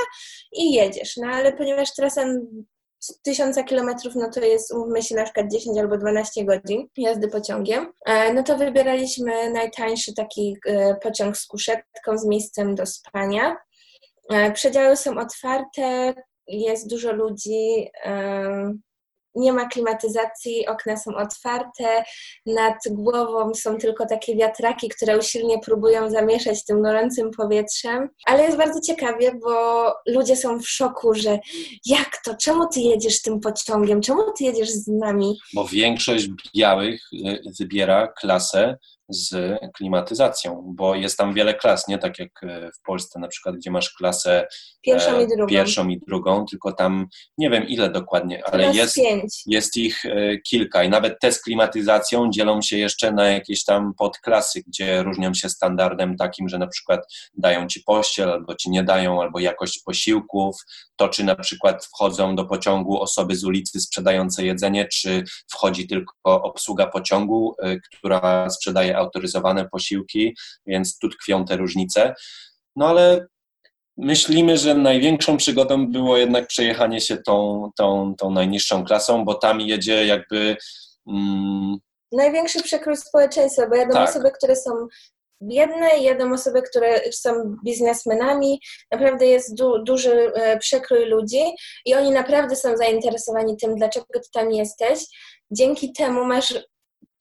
i 0.52 0.74
jedziesz. 0.74 1.18
No 1.18 1.28
ale 1.28 1.54
ponieważ 1.54 1.94
trasa 1.94 2.26
z 3.04 3.22
tysiąca 3.22 3.64
kilometrów, 3.64 4.16
no 4.16 4.30
to 4.30 4.40
jest, 4.40 4.74
umówmy 4.74 5.02
się, 5.02 5.16
na 5.16 5.24
przykład 5.24 5.52
10 5.52 5.78
albo 5.78 5.98
12 5.98 6.46
godzin 6.46 6.88
jazdy 6.98 7.28
pociągiem, 7.28 7.94
e, 8.06 8.34
no 8.34 8.44
to 8.44 8.58
wybieraliśmy 8.58 9.50
najtańszy 9.50 10.14
taki 10.14 10.58
e, 10.66 10.96
pociąg 10.96 11.38
z 11.38 11.48
kuszetką, 11.48 12.18
z 12.18 12.26
miejscem 12.26 12.76
do 12.76 12.86
spania. 12.86 13.58
E, 14.30 14.52
przedziały 14.52 14.96
są 14.96 15.18
otwarte, 15.18 16.14
jest 16.48 16.90
dużo 16.90 17.12
ludzi, 17.12 17.90
nie 19.36 19.54
ma 19.54 19.66
klimatyzacji, 19.66 20.68
okna 20.68 20.98
są 20.98 21.16
otwarte, 21.16 22.04
nad 22.46 22.78
głową 22.90 23.54
są 23.54 23.78
tylko 23.78 24.06
takie 24.06 24.36
wiatraki, 24.36 24.90
które 24.90 25.18
usilnie 25.18 25.60
próbują 25.60 26.10
zamieszać 26.10 26.66
tym 26.66 26.82
gorącym 26.82 27.32
powietrzem, 27.32 28.10
ale 28.26 28.44
jest 28.44 28.58
bardzo 28.58 28.82
ciekawie, 28.82 29.32
bo 29.42 29.86
ludzie 30.08 30.36
są 30.36 30.60
w 30.60 30.68
szoku, 30.68 31.14
że 31.14 31.40
jak 31.86 32.22
to, 32.26 32.36
czemu 32.42 32.68
ty 32.68 32.80
jedziesz 32.80 33.22
tym 33.22 33.40
pociągiem, 33.40 34.02
czemu 34.02 34.22
ty 34.38 34.44
jedziesz 34.44 34.70
z 34.70 34.88
nami? 34.88 35.38
Bo 35.54 35.68
większość 35.68 36.28
białych 36.56 37.02
y, 37.14 37.42
wybiera 37.60 38.08
klasę 38.08 38.78
z 39.14 39.60
klimatyzacją, 39.74 40.64
bo 40.76 40.96
jest 40.96 41.18
tam 41.18 41.34
wiele 41.34 41.54
klas, 41.54 41.88
nie 41.88 41.98
tak 41.98 42.20
jak 42.20 42.44
e, 42.44 42.72
w 42.72 42.82
Polsce 42.86 43.20
na 43.20 43.28
przykład, 43.28 43.56
gdzie 43.56 43.72
masz 43.72 43.90
klasę 43.90 44.48
pierwszą 44.82 45.20
i 45.20 45.28
drugą, 45.28 45.48
pierwszą 45.48 45.90
i 45.90 46.00
drugą 46.08 46.46
tylko 46.46 46.72
tam 46.72 47.08
nie 47.38 47.50
wiem 47.50 47.68
ile 47.68 47.90
dokładnie, 47.90 48.44
ale 48.46 48.74
jest, 48.74 48.98
jest 49.46 49.78
ich 49.78 50.06
e, 50.06 50.38
kilka 50.38 50.84
i 50.84 50.90
nawet 50.90 51.20
te 51.20 51.32
z 51.32 51.42
klimatyzacją 51.42 52.30
dzielą 52.30 52.62
się 52.62 52.78
jeszcze 52.78 53.12
na 53.12 53.28
jakieś 53.28 53.64
tam 53.64 53.94
podklasy, 53.98 54.62
gdzie 54.68 55.04
różnią 55.04 55.34
się 55.34 55.50
standardem 55.50 56.18
takim, 56.18 56.50
że 56.50 56.58
na 56.58 56.68
przykład 56.68 57.00
dają 57.34 57.68
ci 57.68 57.84
pościel, 57.84 58.30
albo 58.30 58.56
ci 58.56 58.70
nie 58.70 58.84
dają, 58.84 59.22
albo 59.22 59.40
jakość 59.40 59.82
posiłków, 59.86 60.56
to 60.96 61.10
czy 61.10 61.24
na 61.24 61.36
przykład 61.36 61.86
wchodzą 61.86 62.36
do 62.36 62.46
pociągu 62.46 63.02
osoby 63.02 63.36
z 63.36 63.44
ulicy 63.44 63.80
sprzedające 63.80 64.46
jedzenie, 64.46 64.88
czy 64.88 65.24
wchodzi 65.52 65.88
tylko 65.88 66.14
obsługa 66.24 66.88
pociągu, 66.88 67.56
e, 67.60 67.78
która 67.80 68.50
sprzedaje 68.50 68.98
autoryzowane 69.04 69.70
posiłki, 69.70 70.36
więc 70.68 70.98
tu 70.98 71.10
tkwią 71.10 71.46
te 71.46 71.58
różnice. 71.58 72.14
No 72.76 72.88
ale 72.88 73.28
myślimy, 73.98 74.58
że 74.58 74.76
największą 74.76 75.38
przygodą 75.38 75.88
było 75.88 76.18
jednak 76.18 76.48
przejechanie 76.48 77.02
się 77.02 77.18
tą, 77.18 77.70
tą, 77.78 78.16
tą 78.18 78.32
najniższą 78.32 78.86
klasą, 78.86 79.26
bo 79.26 79.34
tam 79.34 79.62
jedzie 79.62 80.06
jakby. 80.06 80.58
Mm, 81.08 81.78
Największy 82.12 82.64
przekrój 82.64 82.98
społeczeństwa, 82.98 83.68
bo 83.68 83.76
jadą 83.76 83.94
tak. 83.94 84.10
osoby, 84.10 84.32
które 84.32 84.56
są 84.56 84.72
biedne 85.44 85.90
i 86.00 86.04
jadą 86.04 86.34
osoby, 86.34 86.62
które 86.62 87.12
są 87.12 87.56
biznesmenami. 87.66 88.60
Naprawdę 88.92 89.26
jest 89.26 89.56
du 89.56 89.84
duży 89.84 90.34
e, 90.34 90.58
przekrój 90.58 91.06
ludzi 91.06 91.44
i 91.86 91.96
oni 91.96 92.12
naprawdę 92.12 92.56
są 92.56 92.78
zainteresowani 92.78 93.58
tym, 93.58 93.76
dlaczego 93.76 94.06
ty 94.14 94.30
tam 94.34 94.52
jesteś. 94.52 95.00
Dzięki 95.52 95.94
temu 95.94 96.26
masz 96.26 96.54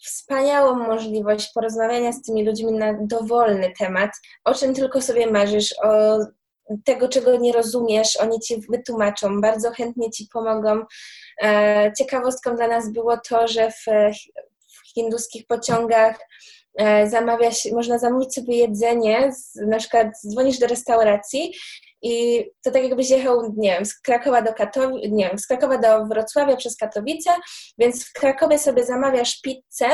wspaniałą 0.02 0.74
możliwość 0.74 1.52
porozmawiania 1.54 2.12
z 2.12 2.22
tymi 2.22 2.44
ludźmi 2.44 2.72
na 2.72 2.94
dowolny 3.00 3.72
temat, 3.78 4.10
o 4.44 4.54
czym 4.54 4.74
tylko 4.74 5.00
sobie 5.00 5.30
marzysz, 5.30 5.74
o 5.84 6.18
tego, 6.84 7.08
czego 7.08 7.36
nie 7.36 7.52
rozumiesz, 7.52 8.16
oni 8.16 8.40
ci 8.40 8.60
wytłumaczą, 8.70 9.40
bardzo 9.40 9.70
chętnie 9.70 10.10
ci 10.10 10.26
pomogą. 10.32 10.82
E, 11.42 11.92
ciekawostką 11.98 12.56
dla 12.56 12.68
nas 12.68 12.92
było 12.92 13.16
to, 13.28 13.48
że 13.48 13.70
w, 13.70 13.84
w 14.68 14.94
hinduskich 14.94 15.46
pociągach 15.46 16.18
e, 16.74 17.08
zamawia 17.08 17.50
się, 17.50 17.74
można 17.74 17.98
zamówić 17.98 18.34
sobie 18.34 18.56
jedzenie, 18.56 19.32
na 19.66 19.78
przykład 19.78 20.08
dzwonisz 20.26 20.58
do 20.58 20.66
restauracji 20.66 21.52
i 22.02 22.44
to 22.64 22.70
tak 22.70 22.82
jakbyś 22.82 23.10
jechał, 23.10 23.54
nie 23.56 23.70
wiem, 23.70 23.86
z 23.86 24.00
Krakowa 24.00 24.42
do 24.42 24.52
Katowic, 24.52 25.12
nie 25.12 25.28
wiem, 25.28 25.38
z 25.38 25.46
Krakowa 25.46 25.78
do 25.78 26.06
Wrocławia 26.06 26.56
przez 26.56 26.76
Katowice, 26.76 27.30
więc 27.78 28.04
w 28.04 28.12
Krakowie 28.12 28.58
sobie 28.58 28.84
zamawiasz 28.84 29.40
pizzę 29.40 29.88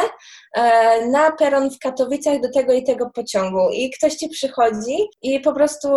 e, 0.55 1.07
na 1.07 1.33
peron 1.33 1.71
w 1.71 1.79
Katowicach 1.79 2.41
do 2.41 2.51
tego 2.53 2.73
i 2.73 2.85
tego 2.85 3.11
pociągu 3.15 3.71
i 3.73 3.91
ktoś 3.91 4.15
ci 4.15 4.29
przychodzi 4.29 4.97
i 5.23 5.41
po 5.41 5.53
prostu 5.53 5.89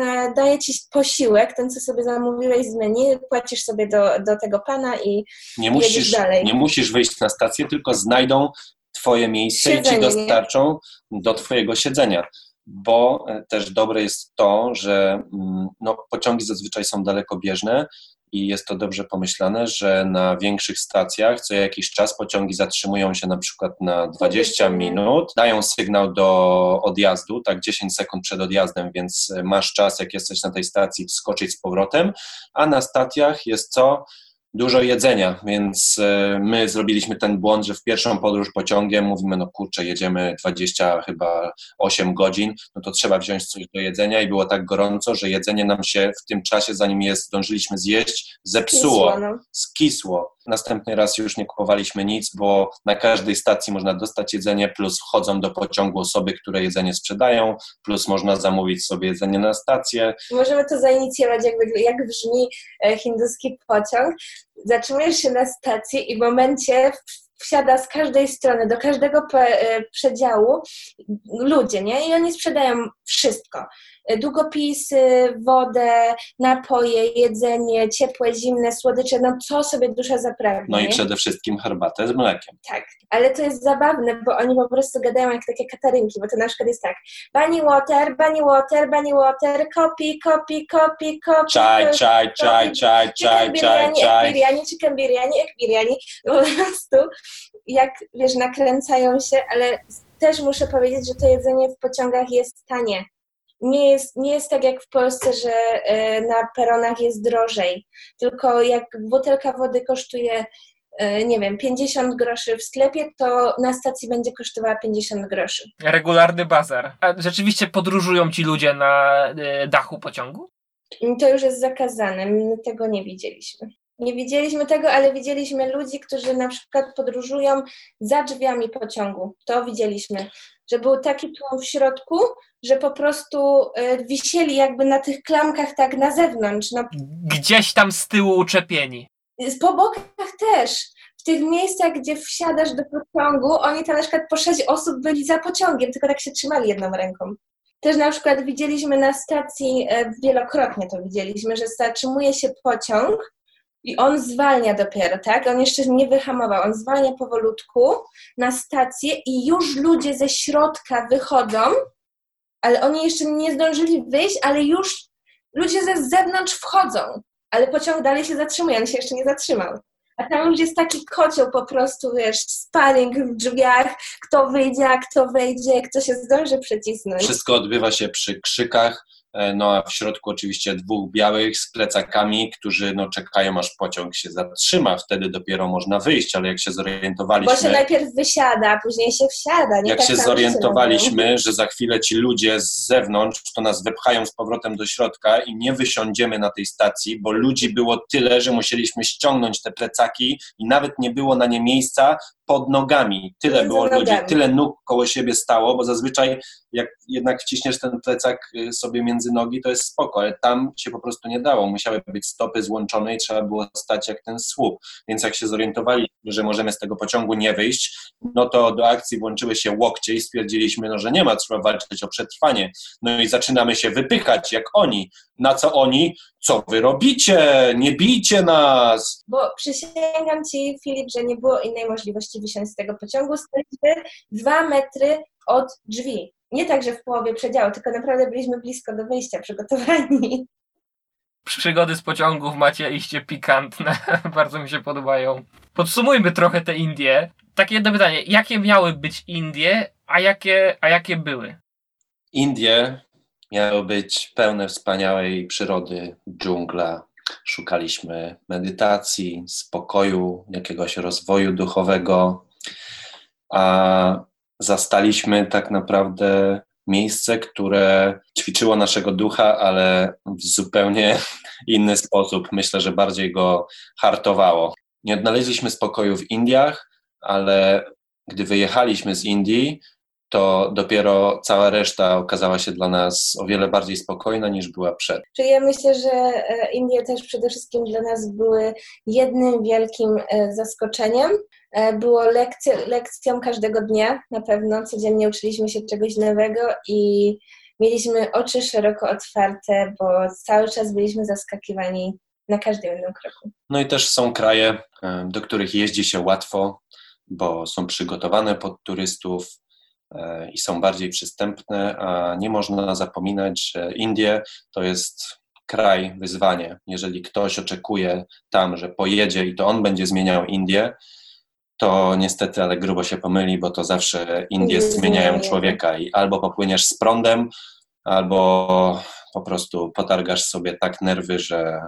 e, 0.00 0.32
daje 0.36 0.58
ci 0.58 0.72
posiłek, 0.92 1.52
ten 1.56 1.70
co 1.70 1.80
sobie 1.80 2.02
zamówiłeś 2.02 2.66
z 2.66 2.74
menu, 2.74 3.18
płacisz 3.28 3.64
sobie 3.64 3.88
do, 3.88 4.18
do 4.26 4.36
tego 4.42 4.60
pana 4.66 4.96
i 4.96 5.24
nie 5.58 5.70
musisz, 5.70 6.10
dalej. 6.10 6.44
Nie 6.44 6.54
musisz 6.54 6.92
wyjść 6.92 7.20
na 7.20 7.28
stację, 7.28 7.68
tylko 7.68 7.94
znajdą 7.94 8.48
twoje 8.92 9.28
miejsce 9.28 9.70
Siedzenie, 9.70 9.98
i 9.98 10.00
ci 10.00 10.06
dostarczą 10.06 10.78
nie? 11.10 11.20
do 11.22 11.34
twojego 11.34 11.74
siedzenia 11.74 12.26
bo 12.70 13.24
e, 13.28 13.44
też 13.48 13.70
dobre 13.70 14.02
jest 14.02 14.32
to, 14.34 14.70
że 14.74 15.22
mm, 15.32 15.68
no, 15.80 15.96
pociągi 16.10 16.44
zazwyczaj 16.44 16.84
są 16.84 17.04
dalekobieżne 17.04 17.86
i 18.32 18.46
jest 18.46 18.66
to 18.66 18.74
dobrze 18.74 19.04
pomyślane, 19.04 19.66
że 19.66 20.04
na 20.04 20.36
większych 20.36 20.78
stacjach 20.78 21.40
co 21.40 21.54
jakiś 21.54 21.90
czas 21.90 22.16
pociągi 22.16 22.54
zatrzymują 22.54 23.14
się 23.14 23.26
na 23.26 23.38
przykład 23.38 23.72
na 23.80 24.08
20 24.08 24.68
minut, 24.68 25.32
dają 25.36 25.62
sygnał 25.62 26.12
do 26.12 26.80
odjazdu, 26.82 27.40
tak 27.40 27.60
10 27.60 27.94
sekund 27.94 28.22
przed 28.22 28.40
odjazdem, 28.40 28.90
więc 28.94 29.34
masz 29.44 29.72
czas, 29.72 30.00
jak 30.00 30.14
jesteś 30.14 30.42
na 30.42 30.50
tej 30.50 30.64
stacji, 30.64 31.06
wskoczyć 31.06 31.52
z 31.52 31.60
powrotem, 31.60 32.12
a 32.54 32.66
na 32.66 32.80
stacjach 32.80 33.46
jest 33.46 33.72
co? 33.72 34.04
Dużo 34.54 34.82
jedzenia, 34.82 35.40
więc 35.46 35.96
e, 35.98 36.40
my 36.42 36.68
zrobiliśmy 36.68 37.16
ten 37.16 37.38
błąd, 37.38 37.66
że 37.66 37.74
w 37.74 37.82
pierwszą 37.82 38.18
podróż 38.18 38.52
pociągiem 38.54 39.04
mówimy, 39.04 39.36
no 39.36 39.46
kurczę, 39.46 39.84
jedziemy 39.84 40.36
20 40.40 41.02
chyba 41.02 41.52
8 41.78 42.14
godzin, 42.14 42.54
no 42.74 42.82
to 42.82 42.90
trzeba 42.90 43.18
wziąć 43.18 43.46
coś 43.46 43.64
do 43.74 43.80
jedzenia 43.80 44.20
i 44.22 44.28
było 44.28 44.44
tak 44.44 44.64
gorąco, 44.64 45.14
że 45.14 45.30
jedzenie 45.30 45.64
nam 45.64 45.84
się 45.84 46.12
w 46.22 46.26
tym 46.26 46.42
czasie, 46.42 46.74
zanim 46.74 47.02
je 47.02 47.16
zdążyliśmy 47.16 47.78
zjeść, 47.78 48.38
zepsuło, 48.44 49.12
skisło. 49.12 49.20
No. 49.20 49.38
skisło. 49.52 50.36
Następny 50.50 50.94
raz 50.94 51.18
już 51.18 51.36
nie 51.36 51.46
kupowaliśmy 51.46 52.04
nic, 52.04 52.34
bo 52.34 52.70
na 52.86 52.96
każdej 52.96 53.36
stacji 53.36 53.72
można 53.72 53.94
dostać 53.94 54.34
jedzenie, 54.34 54.68
plus 54.68 54.98
wchodzą 54.98 55.40
do 55.40 55.50
pociągu 55.50 55.98
osoby, 55.98 56.32
które 56.32 56.62
jedzenie 56.62 56.94
sprzedają, 56.94 57.56
plus 57.84 58.08
można 58.08 58.36
zamówić 58.36 58.86
sobie 58.86 59.08
jedzenie 59.08 59.38
na 59.38 59.54
stację. 59.54 60.14
Możemy 60.30 60.64
to 60.64 60.78
zainicjować, 60.80 61.44
jak, 61.44 61.54
jak 61.76 61.96
brzmi 62.06 62.48
e, 62.84 62.98
hinduski 62.98 63.58
pociąg. 63.66 64.14
Zatrzymujesz 64.64 65.16
się 65.16 65.30
na 65.30 65.46
stacji 65.46 66.12
i 66.12 66.16
w 66.16 66.20
momencie 66.20 66.92
wsiada 67.40 67.78
z 67.78 67.88
każdej 67.88 68.28
strony, 68.28 68.66
do 68.66 68.76
każdego 68.76 69.22
e, 69.34 69.82
przedziału 69.92 70.62
ludzie, 71.40 71.82
nie? 71.82 72.08
I 72.08 72.14
oni 72.14 72.32
sprzedają 72.32 72.76
wszystko. 73.04 73.64
E, 74.06 74.18
długopisy, 74.18 75.34
wodę, 75.46 76.14
napoje, 76.38 77.06
jedzenie, 77.06 77.88
ciepłe, 77.88 78.34
zimne, 78.34 78.72
słodycze, 78.72 79.18
no 79.20 79.36
co 79.48 79.64
sobie 79.64 79.88
dusza 79.88 80.18
zapragnie. 80.18 80.66
No 80.68 80.80
i 80.80 80.88
przede 80.88 81.16
wszystkim 81.16 81.58
herbatę 81.58 82.08
z 82.08 82.12
mlekiem. 82.12 82.56
Tak, 82.68 82.84
ale 83.10 83.30
to 83.30 83.42
jest 83.42 83.62
zabawne, 83.62 84.22
bo 84.26 84.36
oni 84.36 84.54
po 84.54 84.68
prostu 84.68 85.00
gadają 85.00 85.30
jak 85.30 85.46
takie 85.46 85.64
katarynki, 85.66 86.20
bo 86.20 86.26
to 86.28 86.36
na 86.36 86.46
przykład 86.46 86.68
jest 86.68 86.82
tak 86.82 86.96
bunny 87.34 87.62
water, 87.62 88.16
bunny 88.16 88.42
water, 88.42 88.90
bunny 88.90 89.14
water, 89.14 89.66
copy, 89.74 90.18
copy, 90.24 90.66
copy, 90.70 91.18
copy. 91.24 91.50
Czaj, 91.50 91.84
czaj, 91.94 92.32
czaj, 92.34 92.72
czaj, 92.72 93.12
czaj, 93.12 93.52
czaj, 93.52 93.92
czaj. 94.00 94.32
Biryani, 94.32 94.66
chicken 94.66 94.96
biryani, 94.96 95.38
jak 95.38 95.48
biryani, 95.60 95.96
po 96.24 96.32
prostu 96.32 97.10
jak, 97.66 97.90
wiesz, 98.14 98.34
nakręcają 98.34 99.20
się, 99.20 99.36
ale 99.52 99.78
też 100.18 100.40
muszę 100.40 100.66
powiedzieć, 100.66 101.08
że 101.08 101.14
to 101.14 101.28
jedzenie 101.28 101.68
w 101.68 101.78
pociągach 101.78 102.30
jest 102.30 102.66
tanie 102.66 103.04
nie 103.60 103.90
jest, 103.90 104.16
nie 104.16 104.32
jest 104.32 104.50
tak 104.50 104.64
jak 104.64 104.82
w 104.82 104.88
Polsce, 104.88 105.32
że 105.32 105.52
e, 105.84 106.20
na 106.20 106.48
peronach 106.56 107.00
jest 107.00 107.24
drożej, 107.24 107.86
tylko 108.18 108.62
jak 108.62 108.84
butelka 109.10 109.52
wody 109.52 109.80
kosztuje, 109.84 110.44
e, 110.98 111.24
nie 111.24 111.40
wiem, 111.40 111.58
50 111.58 112.16
groszy 112.16 112.56
w 112.56 112.62
sklepie, 112.62 113.08
to 113.18 113.54
na 113.62 113.72
stacji 113.72 114.08
będzie 114.08 114.32
kosztowała 114.32 114.76
50 114.76 115.28
groszy. 115.28 115.64
Regularny 115.82 116.46
bazar. 116.46 116.96
A 117.00 117.14
rzeczywiście 117.18 117.66
podróżują 117.66 118.30
ci 118.30 118.44
ludzie 118.44 118.74
na 118.74 119.24
e, 119.26 119.68
dachu 119.68 119.98
pociągu? 119.98 120.50
To 121.20 121.28
już 121.28 121.42
jest 121.42 121.60
zakazane, 121.60 122.26
my 122.26 122.58
tego 122.64 122.86
nie 122.86 123.04
widzieliśmy. 123.04 123.68
Nie 123.98 124.14
widzieliśmy 124.14 124.66
tego, 124.66 124.90
ale 124.90 125.12
widzieliśmy 125.12 125.72
ludzi, 125.72 126.00
którzy 126.00 126.36
na 126.36 126.48
przykład 126.48 126.84
podróżują 126.96 127.62
za 128.00 128.22
drzwiami 128.22 128.68
pociągu. 128.68 129.36
To 129.44 129.64
widzieliśmy, 129.64 130.30
że 130.72 130.78
był 130.78 131.00
taki 131.00 131.32
tłum 131.32 131.60
w 131.60 131.64
środku, 131.64 132.18
że 132.64 132.76
po 132.76 132.90
prostu 132.90 133.70
e, 133.74 134.04
wisieli 134.04 134.56
jakby 134.56 134.84
na 134.84 134.98
tych 134.98 135.22
klamkach 135.22 135.74
tak 135.74 135.96
na 135.96 136.10
zewnątrz. 136.10 136.72
No. 136.72 136.84
Gdzieś 137.24 137.72
tam 137.72 137.92
z 137.92 138.08
tyłu 138.08 138.38
uczepieni. 138.38 139.08
Po 139.60 139.74
bokach 139.74 140.32
też. 140.38 140.86
W 141.20 141.22
tych 141.22 141.42
miejscach, 141.42 141.92
gdzie 141.92 142.16
wsiadasz 142.16 142.74
do 142.74 142.82
pociągu, 142.84 143.52
oni 143.60 143.84
tam 143.84 143.96
na 143.96 144.02
przykład 144.02 144.22
po 144.30 144.36
sześć 144.36 144.62
osób 144.66 145.02
byli 145.02 145.24
za 145.24 145.38
pociągiem, 145.38 145.92
tylko 145.92 146.08
tak 146.08 146.20
się 146.20 146.30
trzymali 146.30 146.68
jedną 146.68 146.90
ręką. 146.90 147.34
Też 147.80 147.96
na 147.96 148.10
przykład 148.10 148.44
widzieliśmy 148.44 148.98
na 148.98 149.12
stacji, 149.12 149.86
e, 149.90 150.12
wielokrotnie 150.22 150.86
to 150.90 151.02
widzieliśmy, 151.02 151.56
że 151.56 151.64
zatrzymuje 151.78 152.32
się 152.32 152.50
pociąg 152.62 153.32
i 153.84 153.96
on 153.96 154.20
zwalnia 154.20 154.74
dopiero, 154.74 155.18
tak? 155.24 155.46
On 155.46 155.60
jeszcze 155.60 155.86
nie 155.86 156.08
wyhamował, 156.08 156.62
on 156.62 156.74
zwalnia 156.74 157.12
powolutku 157.12 157.94
na 158.38 158.52
stację 158.52 159.14
i 159.26 159.46
już 159.46 159.76
ludzie 159.76 160.14
ze 160.14 160.28
środka 160.28 161.06
wychodzą 161.10 161.60
ale 162.60 162.80
oni 162.80 163.04
jeszcze 163.04 163.24
nie 163.24 163.54
zdążyli 163.54 164.04
wyjść, 164.08 164.38
ale 164.42 164.62
już 164.62 165.04
ludzie 165.54 165.84
ze 165.84 166.08
zewnątrz 166.08 166.54
wchodzą, 166.54 167.00
ale 167.50 167.68
pociąg 167.68 168.02
dalej 168.02 168.24
się 168.24 168.36
zatrzymuje, 168.36 168.78
on 168.78 168.86
się 168.86 168.96
jeszcze 168.96 169.14
nie 169.14 169.24
zatrzymał. 169.24 169.78
A 170.16 170.28
tam 170.28 170.50
już 170.50 170.60
jest 170.60 170.76
taki 170.76 171.04
kocioł 171.04 171.50
po 171.50 171.66
prostu, 171.66 172.14
wiesz, 172.16 172.38
spanning 172.38 173.18
w 173.18 173.36
drzwiach, 173.36 173.94
kto 174.22 174.50
wyjdzie, 174.50 174.88
kto 175.10 175.26
wejdzie, 175.26 175.82
kto 175.82 176.00
się 176.00 176.14
zdąży 176.14 176.58
przycisnąć. 176.58 177.22
Wszystko 177.22 177.54
odbywa 177.54 177.90
się 177.90 178.08
przy 178.08 178.40
krzykach, 178.40 179.06
no 179.54 179.76
a 179.76 179.82
w 179.82 179.92
środku 179.92 180.30
oczywiście 180.30 180.74
dwóch 180.74 181.10
białych 181.10 181.58
z 181.58 181.72
plecakami, 181.72 182.50
którzy 182.50 182.94
no, 182.94 183.08
czekają 183.08 183.58
aż 183.58 183.74
pociąg 183.78 184.14
się 184.14 184.30
zatrzyma, 184.30 184.96
wtedy 184.96 185.28
dopiero 185.28 185.68
można 185.68 185.98
wyjść, 185.98 186.36
ale 186.36 186.48
jak 186.48 186.60
się 186.60 186.72
zorientowaliśmy... 186.72 187.54
Bo 187.54 187.60
się 187.60 187.70
najpierw 187.70 188.14
wysiada, 188.14 188.70
a 188.70 188.80
później 188.82 189.12
się 189.12 189.26
wsiada. 189.28 189.80
Nie 189.80 189.90
jak 189.90 189.98
tak 189.98 190.08
się 190.08 190.16
zorientowaliśmy, 190.16 191.38
że 191.38 191.52
za 191.52 191.66
chwilę 191.66 192.00
ci 192.00 192.14
ludzie 192.14 192.60
z 192.60 192.86
zewnątrz 192.86 193.42
to 193.56 193.62
nas 193.62 193.82
wepchają 193.82 194.26
z 194.26 194.32
powrotem 194.32 194.76
do 194.76 194.86
środka 194.86 195.38
i 195.38 195.56
nie 195.56 195.72
wysiądziemy 195.72 196.38
na 196.38 196.50
tej 196.50 196.66
stacji, 196.66 197.20
bo 197.20 197.32
ludzi 197.32 197.74
było 197.74 198.04
tyle, 198.12 198.40
że 198.40 198.52
musieliśmy 198.52 199.04
ściągnąć 199.04 199.62
te 199.62 199.72
plecaki 199.72 200.40
i 200.58 200.66
nawet 200.66 200.92
nie 200.98 201.10
było 201.10 201.36
na 201.36 201.46
nie 201.46 201.60
miejsca, 201.60 202.16
pod 202.50 202.68
nogami. 202.68 203.34
Tyle 203.42 203.64
było 203.64 203.84
nogami. 203.84 204.00
ludzi, 204.00 204.12
tyle 204.28 204.48
nóg 204.48 204.76
koło 204.84 205.06
siebie 205.06 205.34
stało, 205.34 205.76
bo 205.76 205.84
zazwyczaj 205.84 206.40
jak 206.72 206.88
jednak 207.08 207.42
wciśniesz 207.42 207.78
ten 207.78 208.00
plecak 208.04 208.38
y, 208.54 208.72
sobie 208.72 209.04
między 209.04 209.19
nogi, 209.26 209.60
to 209.60 209.70
jest 209.70 209.84
spoko, 209.84 210.20
ale 210.20 210.38
tam 210.42 210.72
się 210.76 210.90
po 210.90 211.00
prostu 211.00 211.28
nie 211.28 211.40
dało. 211.40 211.66
Musiały 211.66 212.02
być 212.06 212.26
stopy 212.26 212.62
złączone 212.62 213.14
i 213.14 213.18
trzeba 213.18 213.42
było 213.42 213.66
stać 213.76 214.08
jak 214.08 214.22
ten 214.22 214.38
słup. 214.38 214.78
Więc 215.08 215.22
jak 215.22 215.34
się 215.34 215.46
zorientowaliśmy, 215.46 216.16
że 216.24 216.42
możemy 216.42 216.72
z 216.72 216.78
tego 216.78 216.96
pociągu 216.96 217.34
nie 217.34 217.54
wyjść, 217.54 218.12
no 218.34 218.48
to 218.48 218.74
do 218.74 218.88
akcji 218.88 219.18
włączyły 219.18 219.56
się 219.56 219.76
łokcie 219.80 220.14
i 220.14 220.20
stwierdziliśmy, 220.20 220.88
no, 220.88 220.98
że 220.98 221.10
nie 221.10 221.24
ma, 221.24 221.36
trzeba 221.36 221.62
walczyć 221.62 222.02
o 222.02 222.08
przetrwanie. 222.08 222.72
No 223.02 223.20
i 223.20 223.26
zaczynamy 223.26 223.76
się 223.76 223.90
wypychać 223.90 224.52
jak 224.52 224.64
oni. 224.74 225.10
Na 225.38 225.54
co 225.54 225.72
oni? 225.72 226.16
Co 226.42 226.64
wy 226.68 226.80
robicie? 226.80 227.74
Nie 227.76 227.92
bijcie 227.92 228.42
nas! 228.42 229.24
Bo 229.28 229.50
przysięgam 229.56 230.44
ci, 230.50 230.78
Filip, 230.84 231.06
że 231.16 231.24
nie 231.24 231.36
było 231.36 231.60
innej 231.60 231.88
możliwości 231.88 232.40
wysiąść 232.40 232.72
z 232.72 232.74
tego 232.74 232.94
pociągu. 233.00 233.36
Staliśmy 233.36 234.10
dwa 234.30 234.68
metry 234.68 235.22
od 235.46 235.66
drzwi. 235.84 236.34
Nie 236.52 236.66
tak, 236.66 236.82
że 236.82 236.92
w 236.92 237.04
połowie 237.04 237.34
przedziału, 237.34 237.72
tylko 237.72 237.90
naprawdę 237.90 238.30
byliśmy 238.30 238.60
blisko 238.60 238.96
do 238.96 239.04
wyjścia, 239.06 239.40
przygotowani. 239.40 240.46
Przygody 241.44 241.96
z 241.96 242.02
pociągów 242.02 242.56
macie 242.56 242.90
iście 242.90 243.20
pikantne. 243.20 243.96
Bardzo 244.34 244.58
mi 244.58 244.68
się 244.68 244.82
podobają. 244.82 245.44
Podsumujmy 245.74 246.32
trochę 246.32 246.60
te 246.60 246.76
Indie. 246.76 247.30
Takie 247.54 247.74
jedno 247.74 247.92
pytanie. 247.92 248.22
Jakie 248.22 248.58
miały 248.58 248.92
być 248.92 249.24
Indie, 249.26 249.92
a 250.06 250.20
jakie, 250.20 250.76
a 250.80 250.88
jakie 250.88 251.16
były? 251.16 251.56
Indie 252.32 253.00
miały 253.52 253.84
być 253.84 254.32
pełne 254.34 254.68
wspaniałej 254.68 255.46
przyrody, 255.46 256.16
dżungla. 256.38 257.06
Szukaliśmy 257.44 258.36
medytacji, 258.48 259.44
spokoju, 259.46 260.44
jakiegoś 260.50 260.96
rozwoju 260.96 261.52
duchowego, 261.52 262.46
a 263.50 264.24
zastaliśmy 264.60 265.46
tak 265.46 265.70
naprawdę 265.70 266.60
miejsce, 266.86 267.38
które 267.38 268.20
ćwiczyło 268.38 268.76
naszego 268.76 269.12
ducha, 269.12 269.58
ale 269.58 270.14
w 270.26 270.42
zupełnie 270.42 271.18
inny 271.66 271.96
sposób. 271.96 272.48
Myślę, 272.52 272.80
że 272.80 272.92
bardziej 272.92 273.32
go 273.32 273.66
hartowało. 274.00 274.74
Nie 275.04 275.14
odnaleźliśmy 275.14 275.70
spokoju 275.70 276.16
w 276.16 276.30
Indiach, 276.30 276.90
ale 277.20 277.84
gdy 278.28 278.44
wyjechaliśmy 278.44 279.14
z 279.14 279.24
Indii, 279.24 279.80
to 280.30 280.72
dopiero 280.74 281.40
cała 281.44 281.70
reszta 281.70 282.16
okazała 282.18 282.58
się 282.58 282.72
dla 282.72 282.88
nas 282.88 283.36
o 283.40 283.46
wiele 283.46 283.68
bardziej 283.68 283.96
spokojna 283.96 284.48
niż 284.48 284.68
była 284.68 284.94
przed. 284.94 285.22
Czyli 285.36 285.48
ja 285.50 285.60
myślę, 285.60 285.94
że 285.94 286.10
e, 286.12 286.72
Indie 286.72 287.02
też 287.02 287.22
przede 287.22 287.48
wszystkim 287.48 287.84
dla 287.84 288.02
nas 288.02 288.32
były 288.32 288.74
jednym 289.06 289.62
wielkim 289.62 290.16
e, 290.28 290.52
zaskoczeniem. 290.52 291.30
E, 291.72 291.92
było 291.92 292.24
lekcją, 292.24 292.72
lekcją 292.86 293.40
każdego 293.40 293.80
dnia, 293.80 294.20
na 294.30 294.40
pewno. 294.40 294.82
Codziennie 294.82 295.28
uczyliśmy 295.28 295.68
się 295.68 295.80
czegoś 295.90 296.16
nowego 296.16 296.60
i 296.88 297.32
mieliśmy 297.80 298.32
oczy 298.32 298.62
szeroko 298.62 299.10
otwarte, 299.10 299.94
bo 300.00 300.06
cały 300.44 300.68
czas 300.68 300.94
byliśmy 300.94 301.24
zaskakiwani 301.24 302.18
na 302.48 302.58
każdym 302.58 302.92
jednym 302.92 303.12
kroku. 303.12 303.50
No 303.70 303.80
i 303.80 303.86
też 303.86 304.08
są 304.08 304.32
kraje, 304.32 304.78
do 305.24 305.40
których 305.40 305.74
jeździ 305.74 306.04
się 306.04 306.20
łatwo, 306.20 306.80
bo 307.28 307.66
są 307.66 307.86
przygotowane 307.86 308.54
pod 308.54 308.82
turystów, 308.82 309.59
i 310.52 310.58
są 310.58 310.80
bardziej 310.80 311.08
przystępne, 311.08 311.96
a 311.98 312.34
nie 312.34 312.50
można 312.50 312.94
zapominać, 312.94 313.70
że 313.74 313.92
Indie 313.92 314.42
to 314.74 314.82
jest 314.82 315.40
kraj, 315.66 316.16
wyzwanie. 316.20 316.78
Jeżeli 316.86 317.22
ktoś 317.22 317.58
oczekuje 317.58 318.24
tam, 318.50 318.76
że 318.76 318.88
pojedzie 318.88 319.44
i 319.44 319.54
to 319.54 319.66
on 319.66 319.82
będzie 319.82 320.06
zmieniał 320.06 320.44
Indię, 320.44 320.92
to 321.76 322.14
niestety, 322.16 322.62
ale 322.62 322.76
grubo 322.76 323.04
się 323.04 323.18
pomyli, 323.18 323.58
bo 323.58 323.70
to 323.70 323.84
zawsze 323.84 324.46
Indie 324.50 324.82
zmieniają 324.82 325.40
człowieka 325.40 325.98
i 325.98 326.12
albo 326.12 326.40
popłyniesz 326.40 326.84
z 326.84 326.98
prądem, 326.98 327.48
albo 328.04 329.02
po 329.34 329.42
prostu 329.42 329.92
potargasz 329.92 330.44
sobie 330.44 330.78
tak 330.80 331.00
nerwy, 331.00 331.38
że 331.38 331.80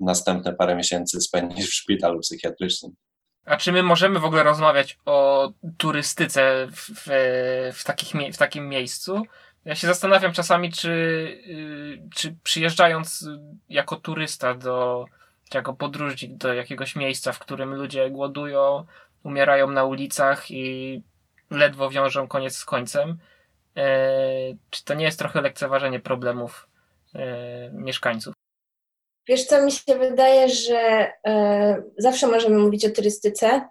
następne 0.00 0.52
parę 0.52 0.76
miesięcy 0.76 1.20
spędzisz 1.20 1.70
w 1.70 1.74
szpitalu 1.74 2.20
psychiatrycznym. 2.20 2.92
A 3.44 3.56
czy 3.56 3.72
my 3.72 3.82
możemy 3.82 4.18
w 4.18 4.24
ogóle 4.24 4.42
rozmawiać 4.42 4.98
o 5.06 5.50
turystyce 5.78 6.66
w, 6.66 6.90
w, 6.90 7.08
w, 7.78 7.84
takich, 7.84 8.34
w 8.34 8.36
takim 8.36 8.68
miejscu? 8.68 9.22
Ja 9.64 9.74
się 9.74 9.86
zastanawiam 9.86 10.32
czasami, 10.32 10.72
czy, 10.72 10.90
y, 10.90 12.02
czy 12.14 12.36
przyjeżdżając 12.42 13.28
jako 13.68 13.96
turysta 13.96 14.54
do, 14.54 15.06
jako 15.54 15.74
podróżnik 15.74 16.36
do 16.36 16.54
jakiegoś 16.54 16.96
miejsca, 16.96 17.32
w 17.32 17.38
którym 17.38 17.74
ludzie 17.74 18.10
głodują, 18.10 18.86
umierają 19.22 19.70
na 19.70 19.84
ulicach 19.84 20.50
i 20.50 21.02
ledwo 21.50 21.90
wiążą 21.90 22.28
koniec 22.28 22.56
z 22.56 22.64
końcem, 22.64 23.18
e, 23.76 23.88
czy 24.70 24.84
to 24.84 24.94
nie 24.94 25.04
jest 25.04 25.18
trochę 25.18 25.40
lekceważenie 25.40 26.00
problemów 26.00 26.68
e, 27.14 27.70
mieszkańców? 27.72 28.39
Wiesz 29.30 29.44
co, 29.44 29.64
mi 29.64 29.72
się 29.72 29.98
wydaje, 29.98 30.48
że 30.48 31.12
e, 31.26 31.82
zawsze 31.98 32.26
możemy 32.26 32.58
mówić 32.58 32.84
o 32.84 32.90
turystyce, 32.90 33.68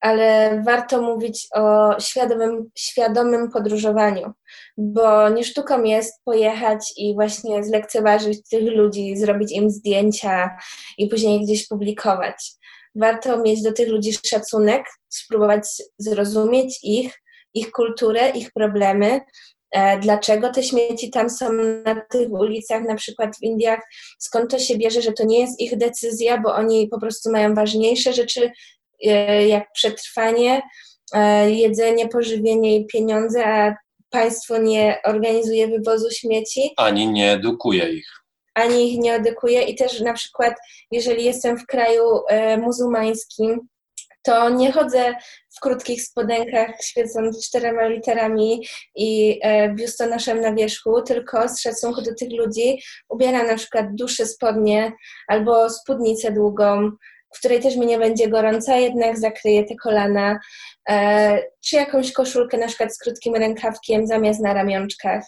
ale 0.00 0.62
warto 0.66 1.02
mówić 1.02 1.48
o 1.54 2.00
świadomym, 2.00 2.70
świadomym 2.78 3.50
podróżowaniu, 3.50 4.32
bo 4.78 5.28
nie 5.28 5.44
sztuką 5.44 5.82
jest 5.82 6.24
pojechać 6.24 6.92
i 6.96 7.14
właśnie 7.14 7.64
zlekceważyć 7.64 8.48
tych 8.48 8.62
ludzi, 8.62 9.16
zrobić 9.16 9.52
im 9.52 9.70
zdjęcia 9.70 10.56
i 10.98 11.08
później 11.08 11.44
gdzieś 11.44 11.68
publikować. 11.68 12.52
Warto 12.94 13.42
mieć 13.42 13.62
do 13.62 13.72
tych 13.72 13.88
ludzi 13.88 14.12
szacunek, 14.26 14.84
spróbować 15.08 15.62
zrozumieć 15.98 16.78
ich, 16.82 17.22
ich 17.54 17.70
kulturę, 17.70 18.30
ich 18.30 18.52
problemy, 18.52 19.20
dlaczego 20.00 20.52
te 20.52 20.62
śmieci 20.62 21.10
tam 21.10 21.30
są 21.30 21.52
na 21.84 22.00
tych 22.10 22.30
ulicach, 22.30 22.82
na 22.82 22.94
przykład 22.94 23.36
w 23.36 23.42
Indiach, 23.42 23.80
skąd 24.18 24.50
to 24.50 24.58
się 24.58 24.78
bierze, 24.78 25.02
że 25.02 25.12
to 25.12 25.24
nie 25.24 25.40
jest 25.40 25.60
ich 25.60 25.76
decyzja, 25.76 26.38
bo 26.38 26.54
oni 26.54 26.88
po 26.88 27.00
prostu 27.00 27.30
mają 27.30 27.54
ważniejsze 27.54 28.12
rzeczy, 28.12 28.50
e, 29.06 29.48
jak 29.48 29.72
przetrwanie, 29.72 30.62
e, 31.14 31.50
jedzenie, 31.50 32.08
pożywienie 32.08 32.76
i 32.76 32.86
pieniądze, 32.86 33.46
a 33.46 33.76
państwo 34.10 34.58
nie 34.58 34.98
organizuje 35.04 35.68
wywozu 35.68 36.10
śmieci. 36.10 36.70
Ani 36.76 37.08
nie 37.08 37.32
edukuje 37.32 37.92
ich. 37.92 38.06
Ani 38.54 38.92
ich 38.92 39.00
nie 39.00 39.14
edukuje 39.14 39.62
i 39.62 39.74
też 39.74 40.00
na 40.00 40.12
przykład, 40.12 40.54
jeżeli 40.90 41.24
jestem 41.24 41.58
w 41.58 41.66
kraju 41.66 42.04
muzułmańskim, 42.58 43.68
to 44.22 44.50
nie 44.50 44.72
chodzę 44.72 45.14
w 45.56 45.60
krótkich 45.60 46.02
spodenkach 46.02 46.70
świecąc 46.82 47.46
czterema 47.46 47.86
literami 47.86 48.66
i 48.94 49.40
e, 49.42 49.74
biustonoszem 49.74 50.40
na 50.40 50.54
wierzchu, 50.54 51.02
tylko 51.02 51.48
z 51.48 51.60
szacunku 51.60 52.02
do 52.02 52.14
tych 52.14 52.28
ludzi 52.32 52.82
ubieram 53.08 53.46
na 53.46 53.56
przykład 53.56 53.86
dłuższe 53.94 54.26
spodnie 54.26 54.92
albo 55.28 55.70
spódnicę 55.70 56.32
długą, 56.32 56.90
w 57.34 57.38
której 57.38 57.60
też 57.60 57.76
mi 57.76 57.86
nie 57.86 57.98
będzie 57.98 58.28
gorąca, 58.28 58.76
jednak 58.76 59.18
zakryję 59.18 59.64
te 59.64 59.74
kolana, 59.74 60.38
e, 60.88 61.42
czy 61.64 61.76
jakąś 61.76 62.12
koszulkę 62.12 62.58
na 62.58 62.66
przykład 62.66 62.94
z 62.94 62.98
krótkim 62.98 63.34
rękawkiem 63.34 64.06
zamiast 64.06 64.40
na 64.40 64.54
ramionczkach. 64.54 65.24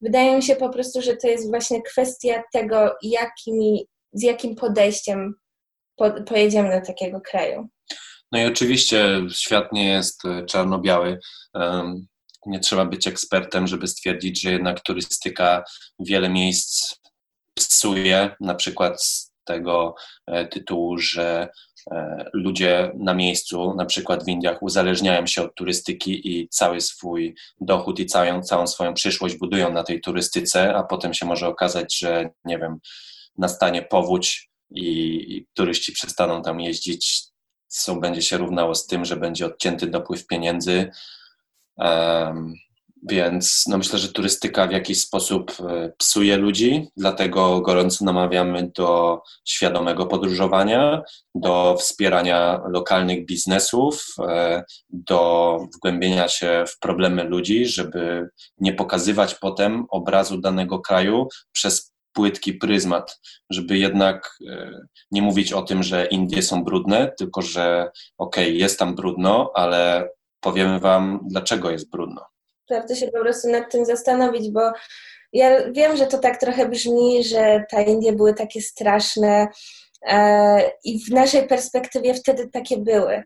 Wydaje 0.00 0.36
mi 0.36 0.42
się 0.42 0.56
po 0.56 0.68
prostu, 0.68 1.02
że 1.02 1.16
to 1.16 1.28
jest 1.28 1.50
właśnie 1.50 1.82
kwestia 1.82 2.42
tego, 2.52 2.94
jakimi, 3.02 3.88
z 4.12 4.22
jakim 4.22 4.54
podejściem 4.54 5.34
po, 5.96 6.10
pojedziemy 6.10 6.80
do 6.80 6.86
takiego 6.86 7.20
kraju. 7.20 7.68
No 8.32 8.38
i 8.38 8.44
oczywiście 8.44 9.20
świat 9.30 9.72
nie 9.72 9.88
jest 9.88 10.24
e, 10.24 10.46
czarno-biały. 10.46 11.18
Nie 12.46 12.60
trzeba 12.60 12.84
być 12.84 13.06
ekspertem, 13.06 13.66
żeby 13.66 13.88
stwierdzić, 13.88 14.40
że 14.40 14.52
jednak 14.52 14.80
turystyka 14.80 15.64
wiele 15.98 16.28
miejsc 16.28 16.94
psuje, 17.54 18.30
na 18.40 18.54
przykład 18.54 19.02
z 19.02 19.32
tego 19.44 19.94
e, 20.26 20.46
tytułu, 20.46 20.98
że 20.98 21.48
e, 21.90 22.24
ludzie 22.32 22.92
na 22.96 23.14
miejscu, 23.14 23.74
na 23.74 23.86
przykład 23.86 24.24
w 24.24 24.28
Indiach, 24.28 24.62
uzależniają 24.62 25.26
się 25.26 25.42
od 25.42 25.54
turystyki 25.54 26.28
i 26.28 26.48
cały 26.48 26.80
swój 26.80 27.34
dochód 27.60 28.00
i 28.00 28.06
całą, 28.06 28.42
całą 28.42 28.66
swoją 28.66 28.94
przyszłość 28.94 29.36
budują 29.36 29.72
na 29.72 29.82
tej 29.82 30.00
turystyce, 30.00 30.74
a 30.74 30.82
potem 30.82 31.14
się 31.14 31.26
może 31.26 31.48
okazać, 31.48 31.98
że 31.98 32.30
nie 32.44 32.58
wiem, 32.58 32.78
nastanie 33.38 33.82
powódź 33.82 34.50
i, 34.70 34.86
i 35.36 35.46
turyści 35.54 35.92
przestaną 35.92 36.42
tam 36.42 36.60
jeździć 36.60 37.31
co 37.72 37.96
będzie 37.96 38.22
się 38.22 38.36
równało 38.36 38.74
z 38.74 38.86
tym, 38.86 39.04
że 39.04 39.16
będzie 39.16 39.46
odcięty 39.46 39.86
dopływ 39.86 40.26
pieniędzy. 40.26 40.90
Um, 41.76 42.54
więc 43.08 43.64
no 43.68 43.78
myślę, 43.78 43.98
że 43.98 44.12
turystyka 44.12 44.66
w 44.66 44.72
jakiś 44.72 45.00
sposób 45.00 45.52
e, 45.60 45.92
psuje 45.98 46.36
ludzi, 46.36 46.88
dlatego 46.96 47.60
gorąco 47.60 48.04
namawiamy 48.04 48.70
do 48.74 49.22
świadomego 49.44 50.06
podróżowania, 50.06 51.02
do 51.34 51.76
wspierania 51.78 52.60
lokalnych 52.68 53.26
biznesów, 53.26 54.06
e, 54.28 54.64
do 54.90 55.58
wgłębienia 55.74 56.28
się 56.28 56.64
w 56.68 56.78
problemy 56.78 57.24
ludzi, 57.24 57.66
żeby 57.66 58.28
nie 58.58 58.72
pokazywać 58.72 59.34
potem 59.34 59.84
obrazu 59.90 60.40
danego 60.40 60.78
kraju 60.78 61.28
przez 61.52 61.91
płytki 62.12 62.54
pryzmat, 62.54 63.20
żeby 63.50 63.78
jednak 63.78 64.38
e, 64.50 64.70
nie 65.10 65.22
mówić 65.22 65.52
o 65.52 65.62
tym, 65.62 65.82
że 65.82 66.06
Indie 66.06 66.42
są 66.42 66.64
brudne, 66.64 67.12
tylko 67.18 67.42
że 67.42 67.90
okej, 68.18 68.44
okay, 68.44 68.56
jest 68.56 68.78
tam 68.78 68.94
brudno, 68.94 69.52
ale 69.54 70.10
powiemy 70.40 70.80
Wam, 70.80 71.20
dlaczego 71.30 71.70
jest 71.70 71.90
brudno. 71.90 72.26
Warto 72.70 72.94
się 72.94 73.06
po 73.06 73.20
prostu 73.20 73.50
nad 73.50 73.72
tym 73.72 73.84
zastanowić, 73.84 74.50
bo 74.50 74.60
ja 75.32 75.70
wiem, 75.70 75.96
że 75.96 76.06
to 76.06 76.18
tak 76.18 76.40
trochę 76.40 76.68
brzmi, 76.68 77.24
że 77.24 77.64
te 77.70 77.82
Indie 77.82 78.12
były 78.12 78.34
takie 78.34 78.60
straszne 78.60 79.48
e, 80.06 80.70
i 80.84 81.04
w 81.04 81.10
naszej 81.10 81.48
perspektywie 81.48 82.14
wtedy 82.14 82.48
takie 82.48 82.76
były 82.76 83.22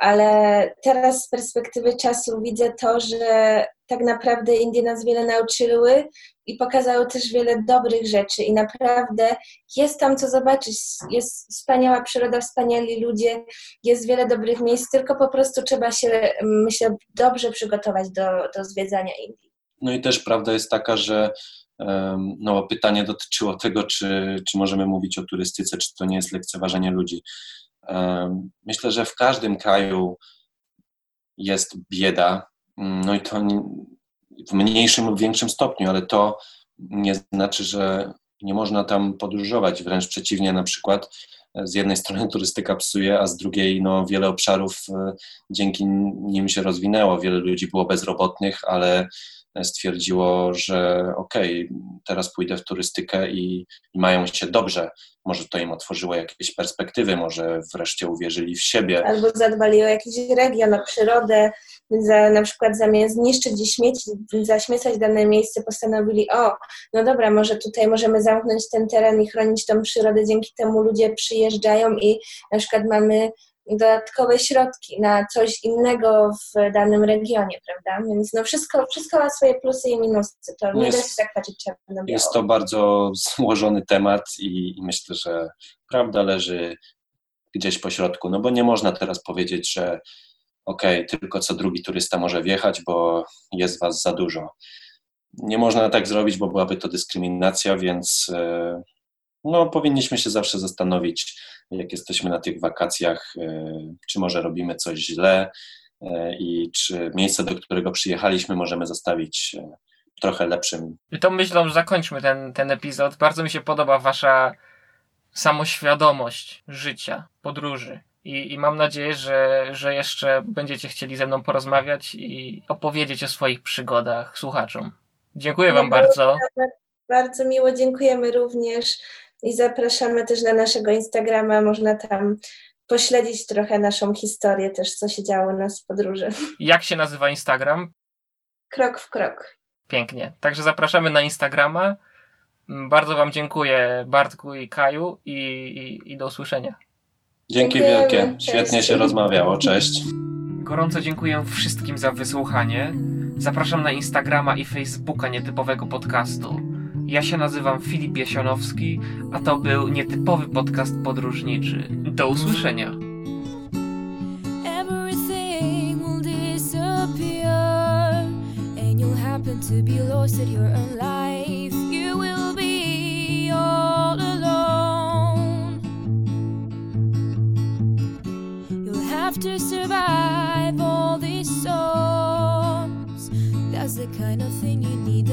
ale 0.00 0.70
teraz 0.82 1.24
z 1.24 1.28
perspektywy 1.28 1.96
czasu 1.96 2.40
widzę 2.42 2.72
to, 2.80 3.00
że 3.00 3.64
tak 3.86 4.00
naprawdę 4.00 4.56
Indie 4.56 4.82
nas 4.82 5.04
wiele 5.04 5.26
nauczyły 5.26 6.08
i 6.46 6.56
pokazały 6.56 7.06
też 7.06 7.32
wiele 7.32 7.62
dobrych 7.68 8.06
rzeczy 8.06 8.42
i 8.42 8.52
naprawdę 8.52 9.36
jest 9.76 10.00
tam 10.00 10.16
co 10.16 10.30
zobaczyć. 10.30 10.78
Jest 11.10 11.48
wspaniała 11.50 12.02
przyroda, 12.02 12.40
wspaniali 12.40 13.04
ludzie, 13.04 13.44
jest 13.84 14.06
wiele 14.06 14.26
dobrych 14.26 14.60
miejsc, 14.60 14.90
tylko 14.90 15.16
po 15.16 15.28
prostu 15.28 15.62
trzeba 15.62 15.92
się, 15.92 16.32
myślę, 16.42 16.96
dobrze 17.14 17.50
przygotować 17.50 18.10
do, 18.10 18.26
do 18.56 18.64
zwiedzania 18.64 19.12
Indii. 19.26 19.50
No 19.82 19.92
i 19.92 20.00
też 20.00 20.18
prawda 20.18 20.52
jest 20.52 20.70
taka, 20.70 20.96
że 20.96 21.30
no, 22.38 22.62
pytanie 22.62 23.04
dotyczyło 23.04 23.56
tego, 23.56 23.82
czy, 23.82 24.36
czy 24.48 24.58
możemy 24.58 24.86
mówić 24.86 25.18
o 25.18 25.24
turystyce, 25.24 25.78
czy 25.78 25.94
to 25.94 26.04
nie 26.04 26.16
jest 26.16 26.32
lekceważenie 26.32 26.90
ludzi. 26.90 27.22
Myślę, 28.66 28.92
że 28.92 29.04
w 29.04 29.14
każdym 29.14 29.56
kraju 29.56 30.16
jest 31.36 31.76
bieda, 31.90 32.46
no 32.76 33.14
i 33.14 33.20
to 33.20 33.40
w 34.48 34.52
mniejszym 34.52 35.06
lub 35.06 35.18
większym 35.18 35.50
stopniu, 35.50 35.90
ale 35.90 36.02
to 36.02 36.38
nie 36.78 37.14
znaczy, 37.14 37.64
że 37.64 38.12
nie 38.42 38.54
można 38.54 38.84
tam 38.84 39.14
podróżować. 39.18 39.82
Wręcz 39.82 40.08
przeciwnie, 40.08 40.52
na 40.52 40.62
przykład 40.62 41.08
z 41.54 41.74
jednej 41.74 41.96
strony 41.96 42.28
turystyka 42.32 42.76
psuje, 42.76 43.20
a 43.20 43.26
z 43.26 43.36
drugiej 43.36 43.82
no, 43.82 44.06
wiele 44.06 44.28
obszarów 44.28 44.76
e, 44.88 45.12
dzięki 45.50 45.86
nim 45.86 46.48
się 46.48 46.62
rozwinęło. 46.62 47.18
Wiele 47.20 47.38
ludzi 47.38 47.68
było 47.68 47.84
bezrobotnych, 47.84 48.60
ale 48.66 49.08
stwierdziło, 49.62 50.54
że 50.54 51.04
okej, 51.16 51.68
okay, 51.70 52.00
teraz 52.06 52.34
pójdę 52.34 52.56
w 52.56 52.64
turystykę 52.64 53.30
i, 53.30 53.66
i, 53.94 54.00
mają 54.00 54.26
się 54.26 54.46
dobrze. 54.46 54.90
może 55.24 55.44
to 55.48 55.58
im 55.58 55.72
otworzyło 55.72 56.14
jakieś 56.14 56.54
perspektywy, 56.54 57.16
może 57.16 57.60
wreszcie 57.74 58.08
uwierzyli 58.08 58.54
w 58.54 58.62
siebie. 58.62 59.06
Albo 59.06 59.30
zadbali 59.34 59.82
o 59.82 59.88
jakiś 59.88 60.14
region, 60.36 60.74
o 60.74 60.84
przyrodę, 60.84 61.50
za, 61.90 62.30
na 62.30 62.42
przykład 62.42 62.78
zamiast 62.78 63.16
niszczyć 63.16 63.60
i 63.60 63.66
śmieci, 63.66 64.10
zaśmiecać 64.42 64.98
dane 64.98 65.26
miejsce, 65.26 65.62
postanowili, 65.62 66.30
o, 66.30 66.52
no 66.92 67.04
dobra, 67.04 67.30
może 67.30 67.56
tutaj 67.56 67.88
możemy 67.88 68.22
zamknąć 68.22 68.68
ten 68.68 68.88
teren 68.88 69.22
i 69.22 69.28
chronić 69.28 69.66
tą 69.66 69.82
przyrodę, 69.82 70.26
dzięki 70.26 70.52
temu 70.58 70.82
ludzie 70.82 71.14
przyjeżdżają 71.14 71.96
i 71.96 72.20
na 72.52 72.58
przykład 72.58 72.82
mamy 72.90 73.30
dodatkowe 73.66 74.38
środki 74.38 75.00
na 75.00 75.26
coś 75.26 75.64
innego 75.64 76.30
w 76.32 76.72
danym 76.74 77.04
regionie, 77.04 77.58
prawda? 77.66 78.08
Więc 78.08 78.32
no 78.32 78.44
wszystko, 78.44 78.86
wszystko 78.90 79.18
ma 79.18 79.30
swoje 79.30 79.54
plusy 79.60 79.88
i 79.88 80.00
minusy. 80.00 80.34
To 80.60 80.72
nie 80.72 80.86
Jest- 80.86 80.98
da 80.98 81.04
się 81.04 81.14
tak 81.16 81.34
patrzeć 81.34 81.64
czarno 81.64 82.02
Jest 82.06 82.32
to 82.32 82.42
bardzo 82.42 83.10
złożony 83.14 83.82
temat 83.88 84.22
i, 84.38 84.74
i 84.78 84.82
myślę, 84.82 85.16
że 85.16 85.48
prawda 85.90 86.22
leży 86.22 86.76
gdzieś 87.54 87.78
po 87.78 87.90
środku, 87.90 88.30
no 88.30 88.40
bo 88.40 88.50
nie 88.50 88.64
można 88.64 88.92
teraz 88.92 89.22
powiedzieć, 89.22 89.72
że 89.72 90.00
okej, 90.66 91.06
tylko 91.06 91.40
co 91.40 91.54
drugi 91.54 91.82
turysta 91.82 92.18
może 92.18 92.42
wjechać, 92.42 92.82
bo 92.86 93.24
jest 93.52 93.80
was 93.80 94.02
za 94.02 94.12
dużo. 94.12 94.48
Nie 95.32 95.58
można 95.58 95.90
tak 95.90 96.08
zrobić, 96.08 96.36
bo 96.36 96.46
byłaby 96.46 96.76
to 96.76 96.88
dyskryminacja, 96.88 97.76
więc 97.76 98.30
e, 98.34 98.82
no, 99.44 99.66
powinniśmy 99.66 100.18
się 100.18 100.30
zawsze 100.30 100.58
zastanowić, 100.58 101.42
jak 101.70 101.92
jesteśmy 101.92 102.30
na 102.30 102.40
tych 102.40 102.60
wakacjach, 102.60 103.34
e, 103.38 103.72
czy 104.08 104.20
może 104.20 104.42
robimy 104.42 104.74
coś 104.74 104.98
źle 104.98 105.50
e, 106.02 106.36
i 106.36 106.70
czy 106.74 107.10
miejsce, 107.14 107.44
do 107.44 107.54
którego 107.54 107.90
przyjechaliśmy, 107.90 108.56
możemy 108.56 108.86
zostawić 108.86 109.56
e, 109.58 109.76
trochę 110.20 110.46
lepszym 110.46 110.96
I 111.12 111.18
tą 111.18 111.30
myślą 111.30 111.70
zakończmy 111.70 112.22
ten, 112.22 112.52
ten 112.52 112.70
epizod. 112.70 113.16
Bardzo 113.16 113.42
mi 113.42 113.50
się 113.50 113.60
podoba 113.60 113.98
wasza 113.98 114.52
samoświadomość 115.32 116.64
życia, 116.68 117.28
podróży. 117.42 118.00
I, 118.24 118.52
I 118.52 118.58
mam 118.58 118.76
nadzieję, 118.76 119.14
że, 119.14 119.68
że 119.72 119.94
jeszcze 119.94 120.42
będziecie 120.46 120.88
chcieli 120.88 121.16
ze 121.16 121.26
mną 121.26 121.42
porozmawiać 121.42 122.14
i 122.14 122.62
opowiedzieć 122.68 123.24
o 123.24 123.28
swoich 123.28 123.62
przygodach 123.62 124.38
słuchaczom. 124.38 124.92
Dziękuję 125.36 125.72
wam 125.72 125.90
bardzo. 125.90 126.36
Bardzo 127.08 127.44
miło, 127.44 127.72
dziękujemy 127.72 128.30
również 128.30 128.98
i 129.42 129.52
zapraszamy 129.52 130.24
też 130.24 130.42
na 130.42 130.52
naszego 130.52 130.90
Instagrama. 130.90 131.62
Można 131.62 131.94
tam 131.94 132.36
pośledzić 132.86 133.46
trochę 133.46 133.78
naszą 133.78 134.14
historię, 134.14 134.70
też 134.70 134.94
co 134.94 135.08
się 135.08 135.24
działo 135.24 135.52
u 135.52 135.56
nas 135.56 135.82
w 135.82 135.86
podróży. 135.86 136.28
Jak 136.60 136.82
się 136.82 136.96
nazywa 136.96 137.30
Instagram? 137.30 137.92
Krok 138.68 138.98
w 139.00 139.10
krok. 139.10 139.56
Pięknie. 139.88 140.32
Także 140.40 140.62
zapraszamy 140.62 141.10
na 141.10 141.20
Instagrama. 141.20 141.96
Bardzo 142.68 143.16
wam 143.16 143.32
dziękuję 143.32 144.04
Bartku 144.08 144.54
i 144.54 144.68
Kaju 144.68 145.18
i, 145.24 145.32
i, 145.34 146.12
i 146.12 146.16
do 146.16 146.26
usłyszenia. 146.26 146.74
Dzięki 147.50 147.78
Dziękujemy. 147.78 148.08
wielkie. 148.08 148.32
Cześć. 148.32 148.48
Świetnie 148.48 148.82
się 148.82 148.96
rozmawiało. 148.96 149.58
Cześć. 149.58 150.02
Gorąco 150.62 151.00
dziękuję 151.00 151.44
wszystkim 151.56 151.98
za 151.98 152.12
wysłuchanie. 152.12 152.92
Zapraszam 153.36 153.82
na 153.82 153.92
Instagrama 153.92 154.56
i 154.56 154.64
Facebooka 154.64 155.28
nietypowego 155.28 155.86
podcastu. 155.86 156.60
Ja 157.10 157.22
się 157.22 157.36
nazywam 157.36 157.80
Filip 157.80 158.16
Jasionowski, 158.16 159.00
a 159.32 159.40
to 159.40 159.58
był 159.58 159.88
nietypowy 159.88 160.48
podcast 160.48 160.94
podróżniczy. 161.04 161.88
Do 161.90 162.28
usłyszenia. 162.28 162.92
To 169.68 169.82
be 169.82 170.00
lost 170.00 170.40
at 170.40 170.48
your 170.48 170.64
own 170.64 170.96
life. 170.96 171.74
You 171.74 172.18
will 172.18 172.54
be 172.54 173.50
all 173.52 174.18
alone. 174.20 175.80
You'll 178.70 179.08
have 179.08 179.38
to 179.40 179.58
survive 179.58 180.80
all 180.80 181.18
these 181.18 181.50
storms. 181.60 183.30
That's 183.72 183.94
the 183.94 184.08
kind 184.18 184.42
of 184.42 184.52
thing 184.60 184.82
you 184.82 184.96
need 184.96 185.30